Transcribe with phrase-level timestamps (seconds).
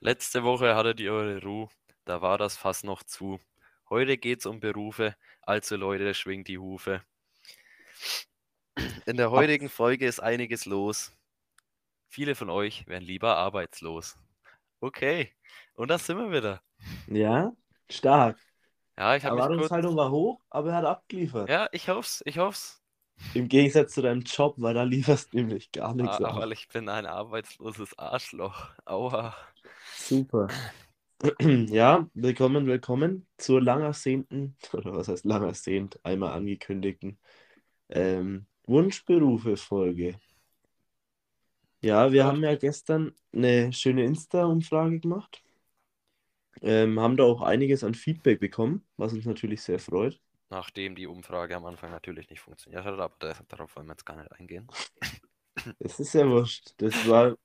[0.00, 1.68] Letzte Woche hattet ihr eure Ruhe,
[2.04, 3.40] da war das Fass noch zu.
[3.90, 7.02] Heute geht's um Berufe, also Leute, schwingt die Hufe.
[9.06, 11.12] In der heutigen Folge ist einiges los.
[12.08, 14.16] Viele von euch wären lieber arbeitslos.
[14.80, 15.32] Okay,
[15.74, 16.62] und da sind wir wieder.
[17.08, 17.52] Ja,
[17.90, 18.38] stark.
[18.96, 19.70] Ja, ich habe mich kurz...
[19.70, 21.48] Erwartungshaltung war hoch, aber er hat abgeliefert.
[21.48, 22.80] Ja, ich hoff's, ich hoff's.
[23.34, 26.36] Im Gegensatz zu deinem Job, weil da lieferst du nämlich gar nichts Ah, ab.
[26.36, 28.70] weil ich bin ein arbeitsloses Arschloch.
[28.84, 29.34] Aua.
[30.08, 30.48] Super.
[31.70, 37.18] Ja, willkommen, willkommen zur lang ersehnten, oder was heißt lang ersehnt, einmal angekündigten
[37.90, 40.18] ähm, Wunschberufe-Folge.
[41.80, 42.26] Ja, wir Ja.
[42.26, 45.42] haben ja gestern eine schöne Insta-Umfrage gemacht.
[46.62, 50.20] Ähm, haben da auch einiges an Feedback bekommen, was uns natürlich sehr freut.
[50.50, 54.04] Nachdem die Umfrage am Anfang natürlich nicht funktioniert hat, aber da- darauf wollen wir jetzt
[54.04, 54.68] gar nicht eingehen.
[55.78, 56.74] Es ist ja wurscht.
[56.78, 57.36] Das war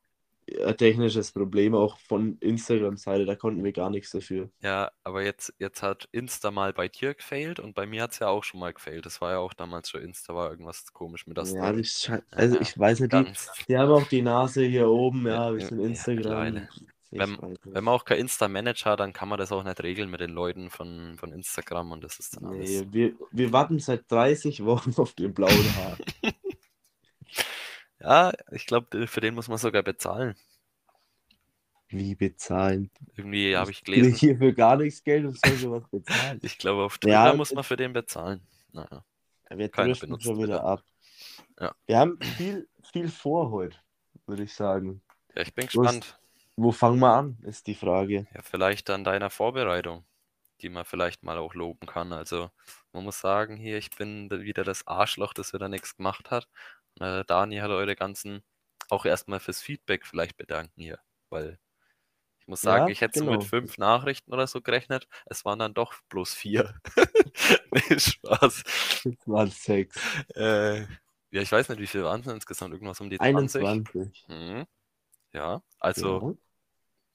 [0.66, 4.50] ein technisches Problem auch von Instagram-Seite, da konnten wir gar nichts dafür.
[4.62, 8.20] Ja, aber jetzt, jetzt hat Insta mal bei dir gefailt und bei mir hat es
[8.20, 9.06] ja auch schon mal gefailt.
[9.06, 12.56] Das war ja auch damals schon Insta, war irgendwas komisch mit der Ja, das also
[12.56, 13.26] Ja, ich weiß nicht, die,
[13.68, 16.16] die haben auch die Nase hier oben, ja, Ja, ein ja, Instagram.
[16.16, 16.70] mittlerweile.
[17.12, 17.38] Ich Wenn-.
[17.64, 20.32] Wenn man auch kein Insta-Manager hat, dann kann man das auch nicht regeln mit den
[20.32, 22.70] Leuten von, von Instagram und das ist dann alles.
[22.70, 25.98] Nee, wir, wir warten seit 30 Wochen auf den blauen Haar.
[28.04, 30.36] Ja, ich glaube, für den muss man sogar bezahlen.
[31.88, 32.92] Wie bezahlen?
[33.16, 34.14] Irgendwie habe ich gelesen.
[34.14, 36.40] ich hier für gar nichts Geld und soll sowas bezahlen?
[36.42, 38.42] Ich glaube, auf Ja, Twitter muss man für den bezahlen.
[38.72, 39.06] Naja.
[39.50, 40.84] Wir driften schon wieder ab.
[41.60, 41.74] Ja.
[41.86, 43.78] Wir haben viel, viel vor heute,
[44.26, 45.02] würde ich sagen.
[45.36, 46.20] Ja, ich bin gespannt.
[46.56, 48.28] Wo fangen wir an, ist die Frage.
[48.34, 50.04] Ja, vielleicht an deiner Vorbereitung,
[50.62, 52.12] die man vielleicht mal auch loben kann.
[52.12, 52.50] Also,
[52.92, 56.48] man muss sagen, hier, ich bin wieder das Arschloch, das wieder nichts gemacht hat.
[57.00, 58.44] Äh, Dani hat eure ganzen,
[58.90, 61.00] auch erstmal fürs Feedback vielleicht bedanken hier,
[61.30, 61.60] weil
[62.40, 63.32] ich muss sagen, Ja, ich hätte so genau.
[63.32, 65.08] mit fünf Nachrichten oder so gerechnet.
[65.28, 66.76] Es waren dann doch bloß vier.
[67.72, 68.64] Nee, Spaß.
[69.04, 69.98] Das waren sechs.
[70.36, 70.82] Äh,
[71.32, 72.74] ja, ich weiß nicht, wie viel waren es insgesamt?
[72.74, 73.68] Irgendwas um die 20?
[73.68, 74.26] 21.
[74.28, 74.66] Mhm.
[75.34, 76.34] Ja, also Ja.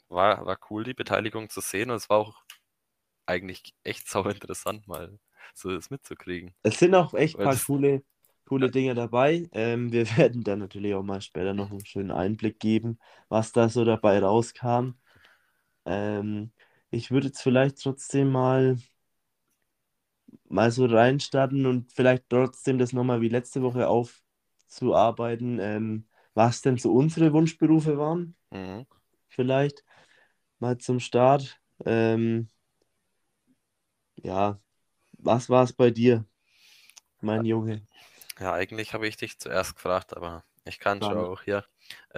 [0.08, 2.42] war, war cool, die Beteiligung zu sehen und es war auch
[3.26, 5.18] eigentlich echt sau interessant, mal
[5.54, 6.54] so das mitzukriegen.
[6.62, 8.02] Es sind auch echt ein paar coole,
[8.48, 9.48] coole Dinge dabei.
[9.52, 12.98] Ähm, wir werden dann natürlich auch mal später noch einen schönen Einblick geben,
[13.28, 14.92] was da so dabei rauskam.
[15.86, 16.52] Ähm,
[16.90, 18.78] ich würde jetzt vielleicht trotzdem mal,
[20.48, 26.76] mal so reinstarten und vielleicht trotzdem das nochmal wie letzte Woche aufzuarbeiten, ähm, was denn
[26.78, 28.36] so unsere Wunschberufe waren.
[28.50, 28.86] Mhm.
[29.28, 29.84] Vielleicht
[30.60, 31.60] mal zum Start.
[31.86, 32.48] Ähm,
[34.16, 34.60] ja,
[35.18, 36.24] was war es bei dir,
[37.22, 37.82] mein Junge?
[38.40, 41.64] Ja, eigentlich habe ich dich zuerst gefragt, aber ich kann schon auch hier.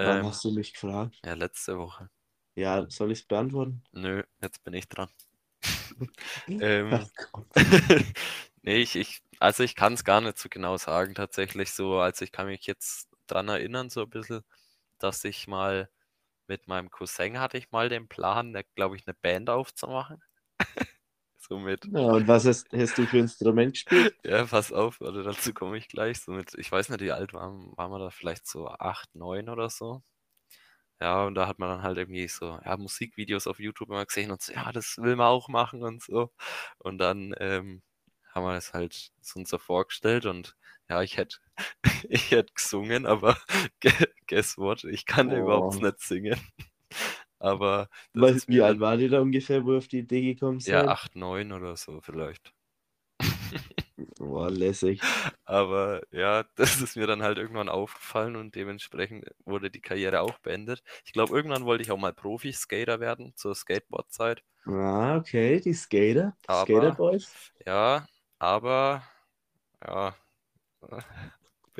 [0.00, 1.24] Wann Ähm, hast du mich gefragt?
[1.24, 2.10] ja, letzte Woche.
[2.54, 3.82] Ja, soll ich es beantworten?
[3.92, 5.08] Nö, jetzt bin ich dran.
[6.58, 7.00] Ähm,
[8.62, 11.98] nee, ich, ich, also ich kann es gar nicht so genau sagen, tatsächlich so.
[12.00, 14.42] Also ich kann mich jetzt dran erinnern, so ein bisschen,
[14.98, 15.90] dass ich mal
[16.48, 20.22] mit meinem Cousin hatte ich mal den Plan, glaube ich, eine Band aufzumachen.
[21.40, 24.16] so mit, Ja, und was hast, hast du für Instrument gespielt?
[24.24, 26.20] ja, pass auf, oder dazu komme ich gleich.
[26.20, 29.48] So mit, ich weiß nicht, wie alt waren, waren wir da vielleicht so acht, neun
[29.48, 30.02] oder so.
[31.00, 34.30] Ja, und da hat man dann halt irgendwie so, ja, Musikvideos auf YouTube immer gesehen
[34.30, 36.30] und so, ja, das will man auch machen und so.
[36.78, 37.82] Und dann ähm,
[38.34, 40.56] haben wir das halt so uns so vorgestellt und
[40.90, 41.38] ja, ich hätte
[42.10, 43.38] ich hätte gesungen, aber
[44.28, 45.32] guess what, ich kann Oh.
[45.32, 46.38] überhaupt nicht singen.
[47.40, 50.80] Aber Weißt, wie alt war die da ungefähr, wo ihr auf die Idee gekommen ja,
[50.80, 50.88] seid?
[50.88, 52.52] acht, neun oder so vielleicht.
[54.18, 55.00] Boah, lässig.
[55.44, 60.38] Aber ja, das ist mir dann halt irgendwann aufgefallen und dementsprechend wurde die Karriere auch
[60.38, 60.82] beendet.
[61.04, 64.42] Ich glaube, irgendwann wollte ich auch mal Profi-Skater werden zur Skateboard-Zeit.
[64.66, 67.32] Ah, okay, die Skater, die Aber- Skater Boys.
[67.66, 68.06] Ja,
[68.38, 69.02] aber
[69.86, 70.14] ja,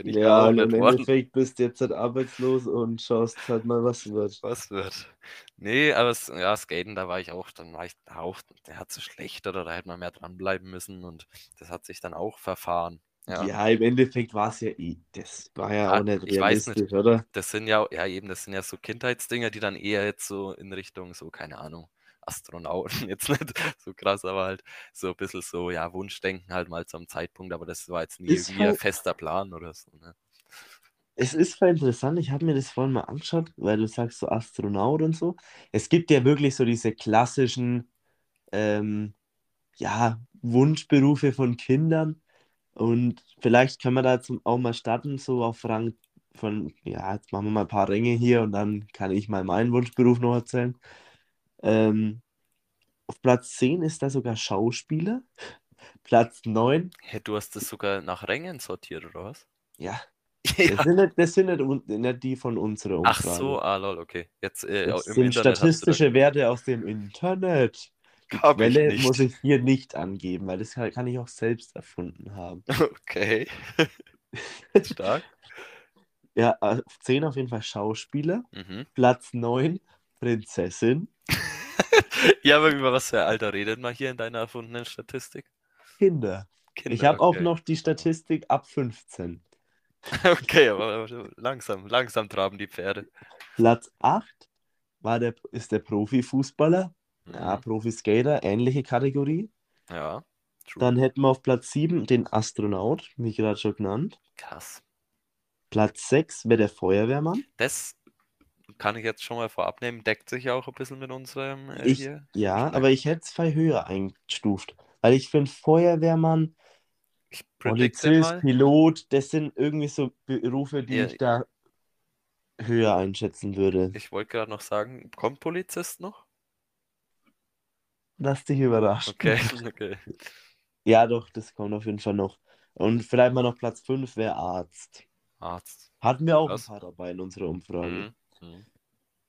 [0.04, 1.06] bin ich Ja, und im worden.
[1.14, 4.42] Endeffekt bist du jetzt halt arbeitslos und schaust halt mal, was wird.
[4.42, 5.14] Was wird?
[5.56, 8.90] Nee, aber es, ja, Skaten, da war ich auch, dann war ich auch, der hat
[8.90, 11.26] so schlecht oder da hätte man mehr dranbleiben müssen und
[11.58, 13.00] das hat sich dann auch verfahren.
[13.28, 16.38] Ja, Ja, im Endeffekt war es ja eh, das war ja Ah, auch nicht ich
[16.38, 16.82] weiß nicht.
[16.82, 17.26] realistisch, oder?
[17.32, 20.52] das sind ja, ja eben, das sind ja so Kindheitsdinger, die dann eher jetzt so
[20.52, 21.88] in Richtung, so, keine Ahnung,
[22.22, 24.62] Astronauten, jetzt nicht so krass, aber halt
[24.92, 28.34] so ein bisschen so, ja, Wunschdenken halt mal zum Zeitpunkt, aber das war jetzt nie
[28.34, 30.14] Ist irgendwie ein halt- fester Plan oder so, ne?
[31.16, 34.28] Es ist voll interessant, ich habe mir das vorhin mal angeschaut, weil du sagst so
[34.28, 35.36] Astronaut und so.
[35.72, 37.90] Es gibt ja wirklich so diese klassischen,
[38.52, 39.14] ähm,
[39.76, 42.22] ja, Wunschberufe von Kindern.
[42.74, 45.94] Und vielleicht können wir da jetzt auch mal starten, so auf Rang
[46.36, 49.44] von, ja, jetzt machen wir mal ein paar Ränge hier und dann kann ich mal
[49.44, 50.76] meinen Wunschberuf noch erzählen.
[51.62, 52.22] Ähm,
[53.06, 55.22] auf Platz 10 ist da sogar Schauspieler.
[56.04, 59.46] Platz 9, Hä, du hast das sogar nach Rängen sortiert, oder was?
[59.78, 60.00] ja,
[60.58, 60.76] Ja.
[60.76, 63.38] das sind nicht, das sind nicht, nicht die von unserer Ach Umfrage.
[63.38, 64.28] so, ah lol, okay.
[64.42, 67.92] Jetzt äh, Das sind Internet statistische Werte aus dem Internet.
[68.32, 69.04] Die Hab ich Quelle nicht.
[69.04, 72.64] muss ich hier nicht angeben, weil das kann kann ich auch selbst erfunden haben.
[72.80, 73.48] Okay.
[74.84, 75.24] Stark.
[76.36, 78.44] Ja, auf 10 auf jeden Fall Schauspieler.
[78.52, 78.86] Mhm.
[78.94, 79.80] Platz 9
[80.20, 81.08] Prinzessin.
[82.42, 85.46] Ja, aber über was für Alter redet man hier in deiner erfundenen Statistik?
[85.98, 86.48] Kinder.
[86.74, 87.40] Kinder, Ich habe auch okay.
[87.40, 89.42] noch die Statistik ab 15.
[90.24, 91.06] Okay, aber
[91.36, 93.08] langsam, langsam traben die Pferde.
[93.54, 94.48] Platz 8
[95.00, 96.94] war der, ist der Profifußballer.
[97.32, 97.60] Ja, Mhm.
[97.60, 99.50] Profiskater, ähnliche Kategorie.
[99.90, 100.24] Ja,
[100.66, 100.80] true.
[100.80, 104.20] Dann hätten wir auf Platz 7 den Astronaut, wie gerade schon genannt.
[104.36, 104.82] Krass.
[105.68, 107.44] Platz 6 wäre der Feuerwehrmann.
[107.56, 107.94] Das
[108.78, 111.86] kann ich jetzt schon mal vorab nehmen, deckt sich auch ein bisschen mit unserem äh,
[111.86, 112.26] Ich, hier.
[112.34, 112.74] ja, Geschmack.
[112.74, 114.74] aber ich hätte es viel höher eingestuft.
[115.00, 116.54] Weil ich finde, Feuerwehrmann,
[117.58, 118.40] Polizist.
[118.40, 121.06] Pilot, das sind irgendwie so Berufe, die Ja.
[121.06, 121.44] ich da
[122.60, 123.90] höher einschätzen würde.
[123.94, 126.26] Ich wollte gerade noch sagen, kommt Polizist noch?
[128.18, 129.14] Lass dich überraschen.
[129.14, 129.96] Okay, okay.
[130.84, 132.38] Ja, doch, das kommt auf jeden Fall noch.
[132.74, 135.04] Und vielleicht mal noch Platz 5 wäre Arzt.
[135.38, 135.92] Arzt.
[136.00, 136.66] Hatten wir auch Krass.
[136.68, 137.88] ein paar dabei in unserer Umfrage.
[137.88, 138.14] Mhm.
[138.42, 138.64] Mhm.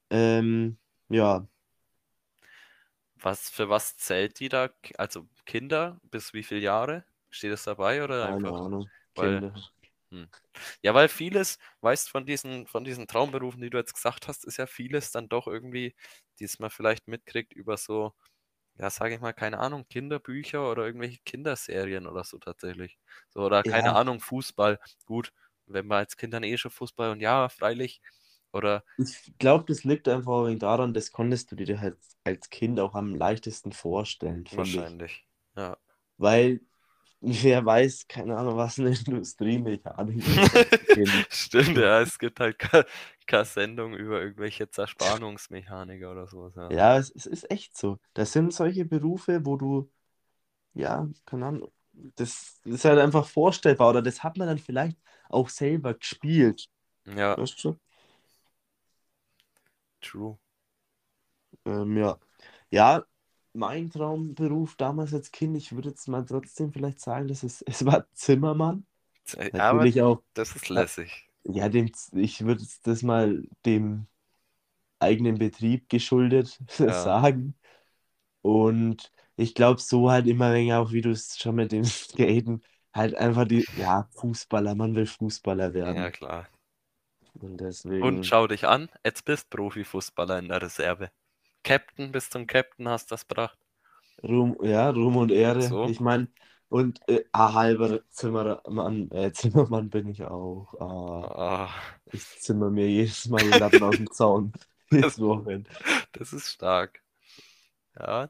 [0.10, 0.78] Ähm,
[1.10, 1.48] ja,
[3.16, 4.70] Was, für was zählt die da?
[4.98, 7.06] Also Kinder bis wie viele Jahre?
[7.30, 8.66] Steht es dabei oder keine einfach?
[8.66, 8.90] Ahnung.
[9.16, 9.72] weil- Kinder.
[10.82, 14.58] Ja, weil vieles, weißt von diesen, von diesen Traumberufen, die du jetzt gesagt hast, ist
[14.58, 15.96] ja vieles dann doch irgendwie,
[16.40, 18.14] die man vielleicht mitkriegt über so,
[18.80, 23.00] ja, sage ich mal, keine Ahnung, Kinderbücher oder irgendwelche Kinderserien oder so tatsächlich.
[23.30, 23.96] So, oder keine Ja.
[23.96, 24.80] Ahnung, Fußball.
[25.06, 25.34] Gut,
[25.68, 28.02] wenn man als Kind dann eh schon Fußball und ja, freilich.
[28.54, 32.94] Oder Ich glaube, das liegt einfach daran, das konntest du dir halt als Kind auch
[32.96, 34.98] am leichtesten vorstellen, finde ich.
[34.98, 35.26] wahrscheinlich.
[35.56, 35.78] Ja.
[36.18, 36.62] Weil,
[37.22, 40.52] wer weiß, keine Ahnung, was eine Industriemechanik ist.
[41.32, 42.86] Stimmt, ja, es gibt halt ke-
[43.28, 46.54] keine Sendung über irgendwelche Zerspannungsmechaniker oder sowas.
[46.56, 46.70] Ja.
[46.70, 48.00] Ja, es, es ist echt so.
[48.14, 49.92] Das sind solche Berufe, wo du,
[50.74, 54.98] ja, keine Ahnung, das ist halt einfach vorstellbar oder das hat man dann vielleicht
[55.30, 56.68] auch selber gespielt.
[57.06, 57.78] Ja, Weißt du?
[60.02, 60.38] True.
[61.66, 62.20] Ähm, ja.
[62.72, 63.06] Ja,
[63.54, 67.86] mein Traumberuf damals als Kind, ich würde jetzt mal trotzdem vielleicht sagen, dass es, es
[67.86, 68.86] war Zimmermann.
[69.34, 71.30] Äh, Aber Natürlich auch, das ist lässig.
[71.44, 74.08] ja, dem, ich würde das mal dem
[75.00, 76.92] eigenen Betrieb geschuldet Ja.
[76.92, 77.56] sagen.
[78.44, 82.64] Und ich glaube, so halt immer länger, auch wie du es schon mit dem Skaten,
[82.94, 85.98] halt einfach die, ja, Fußballer, man will Fußballer werden.
[85.98, 86.48] Ja, klar.
[87.34, 88.04] Und deswegen.
[88.04, 91.12] Und schau dich an, jetzt bist Profifußballer in der Reserve.
[91.64, 93.58] Captain, bis zum Captain hast das gebracht.
[94.24, 95.62] Ruhm, ja, Ruhm und Ehre.
[95.62, 95.86] So.
[95.86, 96.28] Ich meine,
[96.70, 100.74] und äh, ein halber Zimmermann, äh, Zimmermann bin ich auch.
[100.80, 101.70] Ah, Ah,
[102.12, 104.54] ich zimmer mir jedes Mal die Latten aus dem Zaun.
[104.92, 105.70] Wochenende.
[106.14, 107.02] das ist stark.
[108.00, 108.30] Ja,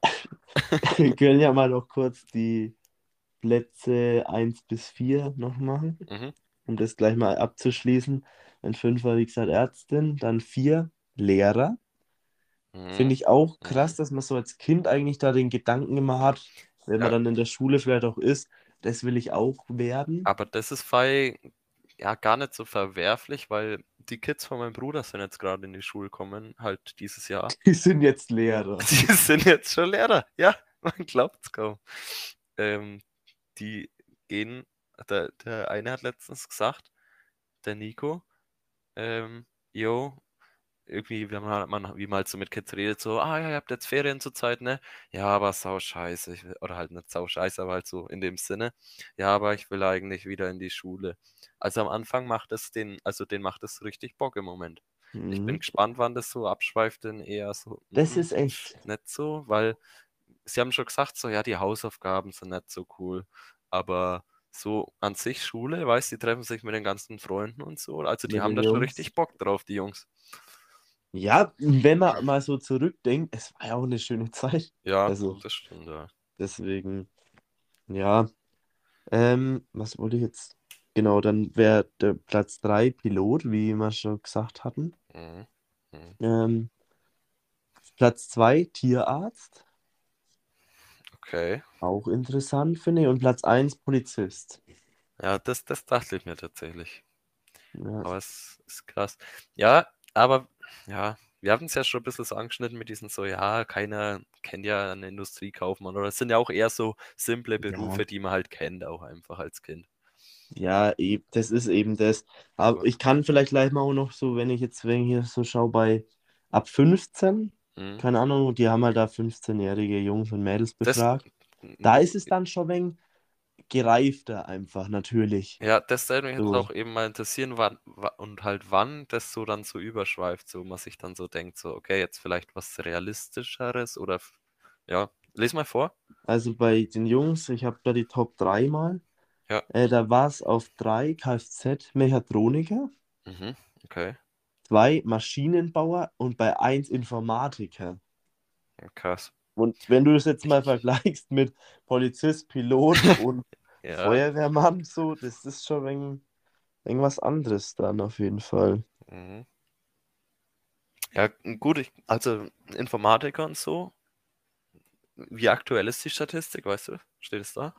[0.97, 2.75] Wir können ja mal noch kurz die
[3.41, 6.33] Plätze 1 bis 4 noch machen, mhm.
[6.65, 8.25] um das gleich mal abzuschließen.
[8.61, 11.77] Ein 5 war, wie gesagt, Ärztin, dann 4 Lehrer.
[12.73, 12.93] Mhm.
[12.93, 16.41] Finde ich auch krass, dass man so als Kind eigentlich da den Gedanken immer hat,
[16.85, 17.11] wenn man Ja.
[17.11, 18.49] dann in der Schule vielleicht auch ist,
[18.81, 20.23] das will ich auch werden.
[20.23, 21.39] Aber das ist bei
[21.97, 25.73] ja gar nicht so verwerflich, weil die Kids von meinem Bruder sind jetzt gerade in
[25.73, 27.53] die Schule gekommen, halt dieses Jahr.
[27.65, 28.77] Die sind jetzt Lehrer.
[28.89, 30.25] Die sind jetzt schon Lehrer.
[30.37, 31.79] Ja, man glaubt's kaum.
[32.57, 33.01] Ähm,
[33.59, 33.91] die
[34.27, 34.65] gehen,
[35.09, 36.91] der, der eine hat letztens gesagt,
[37.65, 38.23] der Nico,
[38.95, 40.21] ähm, yo,
[40.85, 43.55] irgendwie, wenn man, man, wie man halt so mit Kids redet, so, ah ja, ihr
[43.55, 44.81] habt jetzt Ferien zur Zeit, ne?
[45.11, 46.43] Ja, aber sau scheiße.
[46.43, 48.73] Will, oder halt nicht sau scheiße, aber halt so in dem Sinne.
[49.17, 51.17] Ja, aber ich will eigentlich wieder in die Schule.
[51.59, 54.81] Also am Anfang macht es den, also den macht es richtig Bock im Moment.
[55.29, 55.59] Ich bin Mhm.
[55.59, 57.81] gespannt, wann das so abschweift, denn eher so.
[57.93, 58.75] Das mm, ist echt.
[58.83, 59.77] nicht so, weil
[60.45, 63.25] sie haben schon gesagt, so ja, die Hausaufgaben sind nicht so cool,
[63.69, 68.01] aber so an sich Schule, weißt, die treffen sich mit den ganzen Freunden und so,
[68.01, 70.07] also die Mit haben da schon richtig Bock drauf, die Jungs.
[71.13, 74.71] Ja, wenn man mal so zurückdenkt, es war ja auch eine schöne Zeit.
[74.83, 76.07] Ja, Also- das stimmt, ja.
[76.39, 77.09] Deswegen,
[77.87, 78.27] ja.
[79.11, 80.55] Ähm, was wollte ich jetzt?
[80.93, 84.93] Genau, dann wäre der Platz 3 Pilot, wie wir schon gesagt hatten.
[85.13, 85.47] Mhm.
[85.91, 86.15] Mhm.
[86.19, 86.69] Ähm,
[87.97, 89.65] Platz 2 Tierarzt,
[91.23, 91.63] Okay.
[91.79, 93.07] auch interessant finde ich.
[93.07, 94.61] Und Platz 1 Polizist.
[95.21, 97.03] Ja, das, das dachte ich mir tatsächlich.
[97.73, 98.01] Ja.
[98.03, 99.17] Aber es ist krass.
[99.55, 100.47] Ja, aber
[100.87, 104.21] ja, wir hatten es ja schon ein bisschen so angeschnitten mit diesen so, ja, keiner
[104.43, 108.05] kennt ja einen Industriekaufmann oder es sind ja auch eher so simple Berufe, Ja.
[108.05, 109.87] die man halt kennt, auch einfach als Kind.
[110.49, 112.25] Ja, eben, das ist eben das.
[112.57, 115.07] Aber Aber- ich kann vielleicht gleich mal auch noch so, wenn ich jetzt wenn ich
[115.07, 116.05] hier so schaue, bei
[116.51, 117.97] ab 15, Mhm.
[117.97, 121.31] keine Ahnung, die haben halt da 15-jährige Jungs und Mädels Das- befragt.
[121.79, 122.95] Da ist es dann schon wenig
[123.69, 125.59] gereifter einfach, natürlich.
[125.61, 126.55] Ja, das würde mich jetzt So.
[126.55, 130.63] auch eben mal interessieren, wann, wa- und halt wann das so dann so überschweift, so
[130.63, 134.19] man sich dann so denkt, so, okay, jetzt vielleicht was Realistischeres oder,
[134.87, 135.95] ja, les mal vor.
[136.25, 138.99] Also bei den Jungs, ich habe da die Top 3 mal.
[139.49, 139.63] Ja.
[139.69, 142.89] Äh, da war es auf 3 Kfz-Mechatroniker,
[143.25, 144.15] Mhm, okay,
[144.71, 147.99] 2 Maschinenbauer und bei 1 Informatiker.
[148.95, 149.31] krass.
[149.55, 151.53] Und wenn du es jetzt mal vergleichst mit
[151.85, 153.43] Polizist, Pilot und
[153.83, 156.21] Ja, Feuerwehrmann, so, das ist schon wenig,
[156.85, 158.83] irgendwas anderes dann auf jeden Fall.
[159.11, 159.45] mhm.
[161.13, 161.27] Ja,
[161.59, 163.93] gut, ich, also Informatiker und so,
[165.15, 166.97] wie aktuell ist die Statistik, weißt du?
[167.19, 167.73] Steht es da?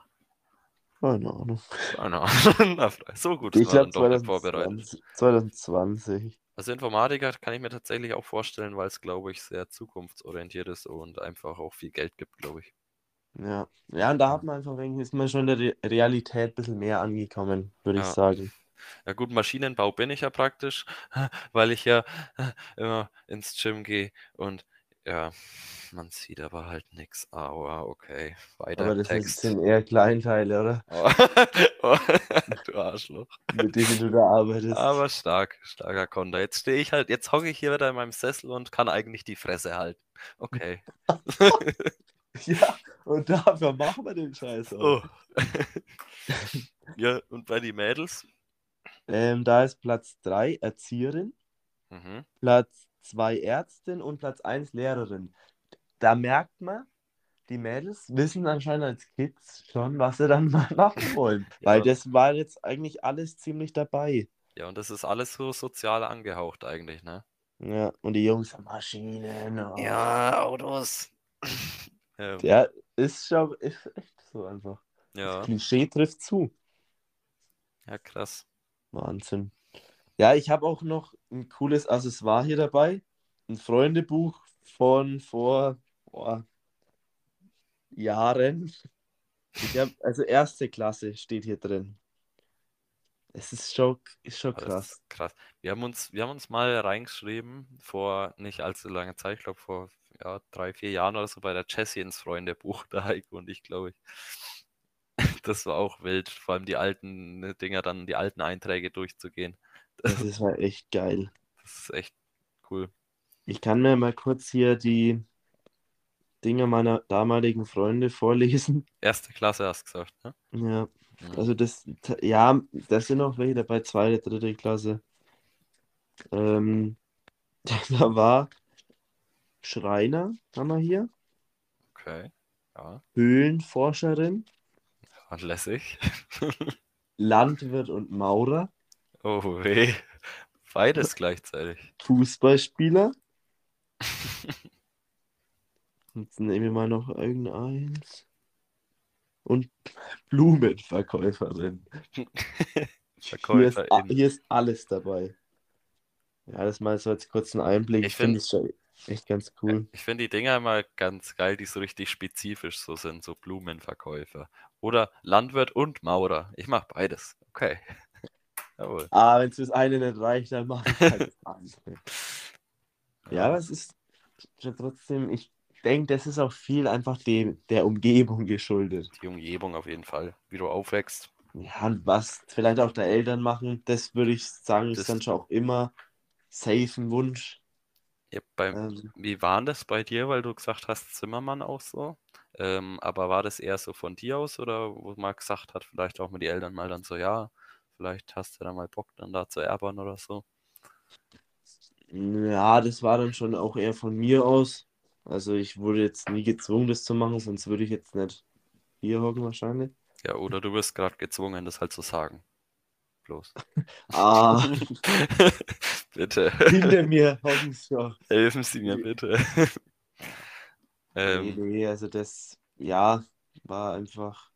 [1.01, 1.61] Keine Ahnung.
[1.91, 2.31] Keine Ahnung.
[3.15, 4.85] So gut, Ich ist man glaube dann doch nicht vorbereitet.
[4.85, 6.41] 2020, 2020.
[6.63, 10.87] Also Informatiker kann ich mir tatsächlich auch vorstellen, weil es, glaube ich, sehr zukunftsorientiert ist
[10.87, 12.73] und einfach auch viel Geld gibt, glaube ich.
[13.35, 13.69] Ja.
[13.89, 16.53] Ja, und da hat man einfach, ein wenig- ist man schon in der Re Realität
[16.53, 18.11] ein bisschen mehr angekommen, würde ich Ja.
[18.11, 18.55] sagen.
[19.07, 20.87] Ja gut, Maschinenbau bin ich ja praktisch,
[21.53, 22.05] weil ich ja
[22.77, 24.67] immer ins Gym gehe und
[25.07, 25.33] ja,
[25.93, 27.27] man sieht aber halt nichts.
[27.33, 29.41] Aber okay, weiter Aber das Text.
[29.41, 30.85] sind eher Kleinteile, oder?
[31.85, 31.99] Oh,
[32.67, 33.27] du Arschloch.
[33.55, 34.77] Mit denen du da arbeitest.
[34.77, 36.39] Aber stark, starker Konter.
[36.39, 39.25] Jetzt stehe ich halt, jetzt hocke ich hier wieder in meinem Sessel und kann eigentlich
[39.25, 40.01] die Fresse halten.
[40.39, 40.83] Okay.
[42.47, 45.05] Ja, und dafür machen wir den Scheiß auch.
[45.05, 45.09] Oh.
[46.97, 48.27] ja, und bei den Mädels?
[49.07, 51.35] Ähm, da ist Platz 3 Erzieherin,
[51.91, 52.25] Mhm.
[52.41, 55.35] Platz 2 Ärztin und Platz 1 Lehrerin.
[56.01, 56.87] Da merkt man,
[57.51, 61.49] die Mädels wissen anscheinend als Kids schon, was sie dann mal machen wollen.
[61.63, 61.83] Weil Ja.
[61.83, 64.29] das war jetzt eigentlich alles ziemlich dabei.
[64.57, 67.23] Ja, und das ist alles so sozial angehaucht eigentlich, ne?
[67.61, 69.59] Ja, und die Jungs haben Maschinen.
[69.61, 69.79] Oh.
[69.79, 71.11] Ja, Autos.
[72.19, 74.83] ja, Ja, ist schon ist echt so einfach.
[75.15, 76.53] ja, Klischee trifft zu.
[77.87, 78.47] ja, krass.
[78.93, 79.51] Wahnsinn.
[80.23, 83.03] Ja, ich habe auch noch ein cooles Accessoire hier dabei.
[83.49, 86.47] Ein Freundebuch von vor boah,
[87.91, 88.73] Jahren.
[89.53, 91.97] Ich hab, also erste Klasse steht hier drin.
[93.33, 94.93] Es ist schon, ist schon Das krass.
[94.93, 95.35] ist krass.
[95.61, 99.59] Wir haben uns, wir haben uns mal reingeschrieben vor nicht allzu langer Zeit, ich glaube
[99.59, 99.91] vor
[100.23, 103.65] ja, drei, vier Jahren oder so bei der Jessie ins Freundebuch, der Heiko und ich,
[103.65, 103.97] glaube ich.
[105.43, 109.57] Das war auch wild, vor allem die alten Dinger, dann die alten Einträge durchzugehen.
[109.99, 111.31] Das ist halt echt geil.
[111.63, 112.15] Das ist echt
[112.71, 112.89] cool.
[113.47, 115.25] Ich kann mir mal kurz hier die
[116.45, 118.85] Dinge meiner damaligen Freunde vorlesen.
[119.01, 120.35] Erste Klasse hast du gesagt, ne?
[120.53, 120.89] Ja,
[121.21, 121.37] Mhm.
[121.37, 121.85] also das,
[122.21, 125.01] ja, das sind auch welche dabei, zweite, dritte Klasse.
[126.33, 126.97] Ähm,
[127.91, 128.51] da war
[129.61, 131.09] Schreiner, haben wir hier,
[131.97, 132.31] Okay.
[132.77, 134.45] Ja, Höhlenforscherin,
[135.31, 135.99] und lässig.
[137.17, 138.71] Landwirt und Maurer,
[139.23, 139.93] Oh weh.
[140.75, 141.93] Beides gleichzeitig.
[142.03, 143.13] Fußballspieler.
[146.15, 148.27] Jetzt nehmen wir mal noch irgendeins.
[149.45, 149.71] Und
[150.29, 151.85] Blumenverkäuferin.
[152.15, 152.77] Hier
[153.27, 154.09] ist, Verkäuferin.
[154.09, 155.37] hier ist alles dabei.
[156.47, 158.01] Ja, das mal so als kurzen Einblick.
[158.01, 158.73] Ich Ich finde find- es schon
[159.07, 159.87] echt ganz cool.
[159.93, 164.49] Ich finde die Dinger immer ganz geil, die so richtig spezifisch so sind, so Blumenverkäufer.
[164.81, 166.53] Oder Landwirt und Maurer.
[166.57, 167.37] Ich mache beides.
[167.51, 167.79] Okay.
[168.83, 169.09] Jawohl.
[169.11, 172.01] Ah, wenn es das eine nicht reicht, dann mache ich halt das andere.
[173.31, 173.95] Ja, aber es ist
[174.61, 175.51] trotzdem, ich
[175.85, 179.11] denke, das ist auch viel einfach dem, der Umgebung geschuldet.
[179.23, 180.35] Die Umgebung auf jeden Fall.
[180.51, 181.31] Wie du aufwächst.
[181.55, 185.21] Ja, und was vielleicht auch der Eltern machen, das würde ich sagen, ist Das- dann
[185.21, 185.93] schon auch immer
[186.51, 187.61] safe ein Wunsch.
[188.33, 192.17] Ja, bei, Ähm, wie war das bei dir, weil du gesagt hast, Zimmermann auch so?
[192.59, 196.21] Ähm, aber war das eher so von dir aus oder wo man gesagt hat, vielleicht
[196.21, 197.51] auch mit die Eltern mal dann so, ja,
[197.97, 200.45] vielleicht hast du da mal Bock dann da zu erbern oder so?
[202.09, 204.89] ja, das war dann schon auch eher von mir aus.
[205.25, 208.45] Also ich wurde jetzt nie gezwungen, das zu machen, sonst würde ich jetzt nicht
[209.01, 209.93] hier hocken wahrscheinlich.
[210.25, 212.43] Ja, oder du wirst gerade gezwungen, das halt zu sagen.
[213.25, 213.55] Bloß.
[214.13, 214.69] Ah,
[216.15, 216.53] Bitte.
[216.69, 218.17] hinter mir hocken sie schon.
[218.29, 219.39] Helfen Sie mir bitte.
[221.31, 223.25] Nee, ähm, nee, also das, ja,
[223.65, 224.52] war einfach,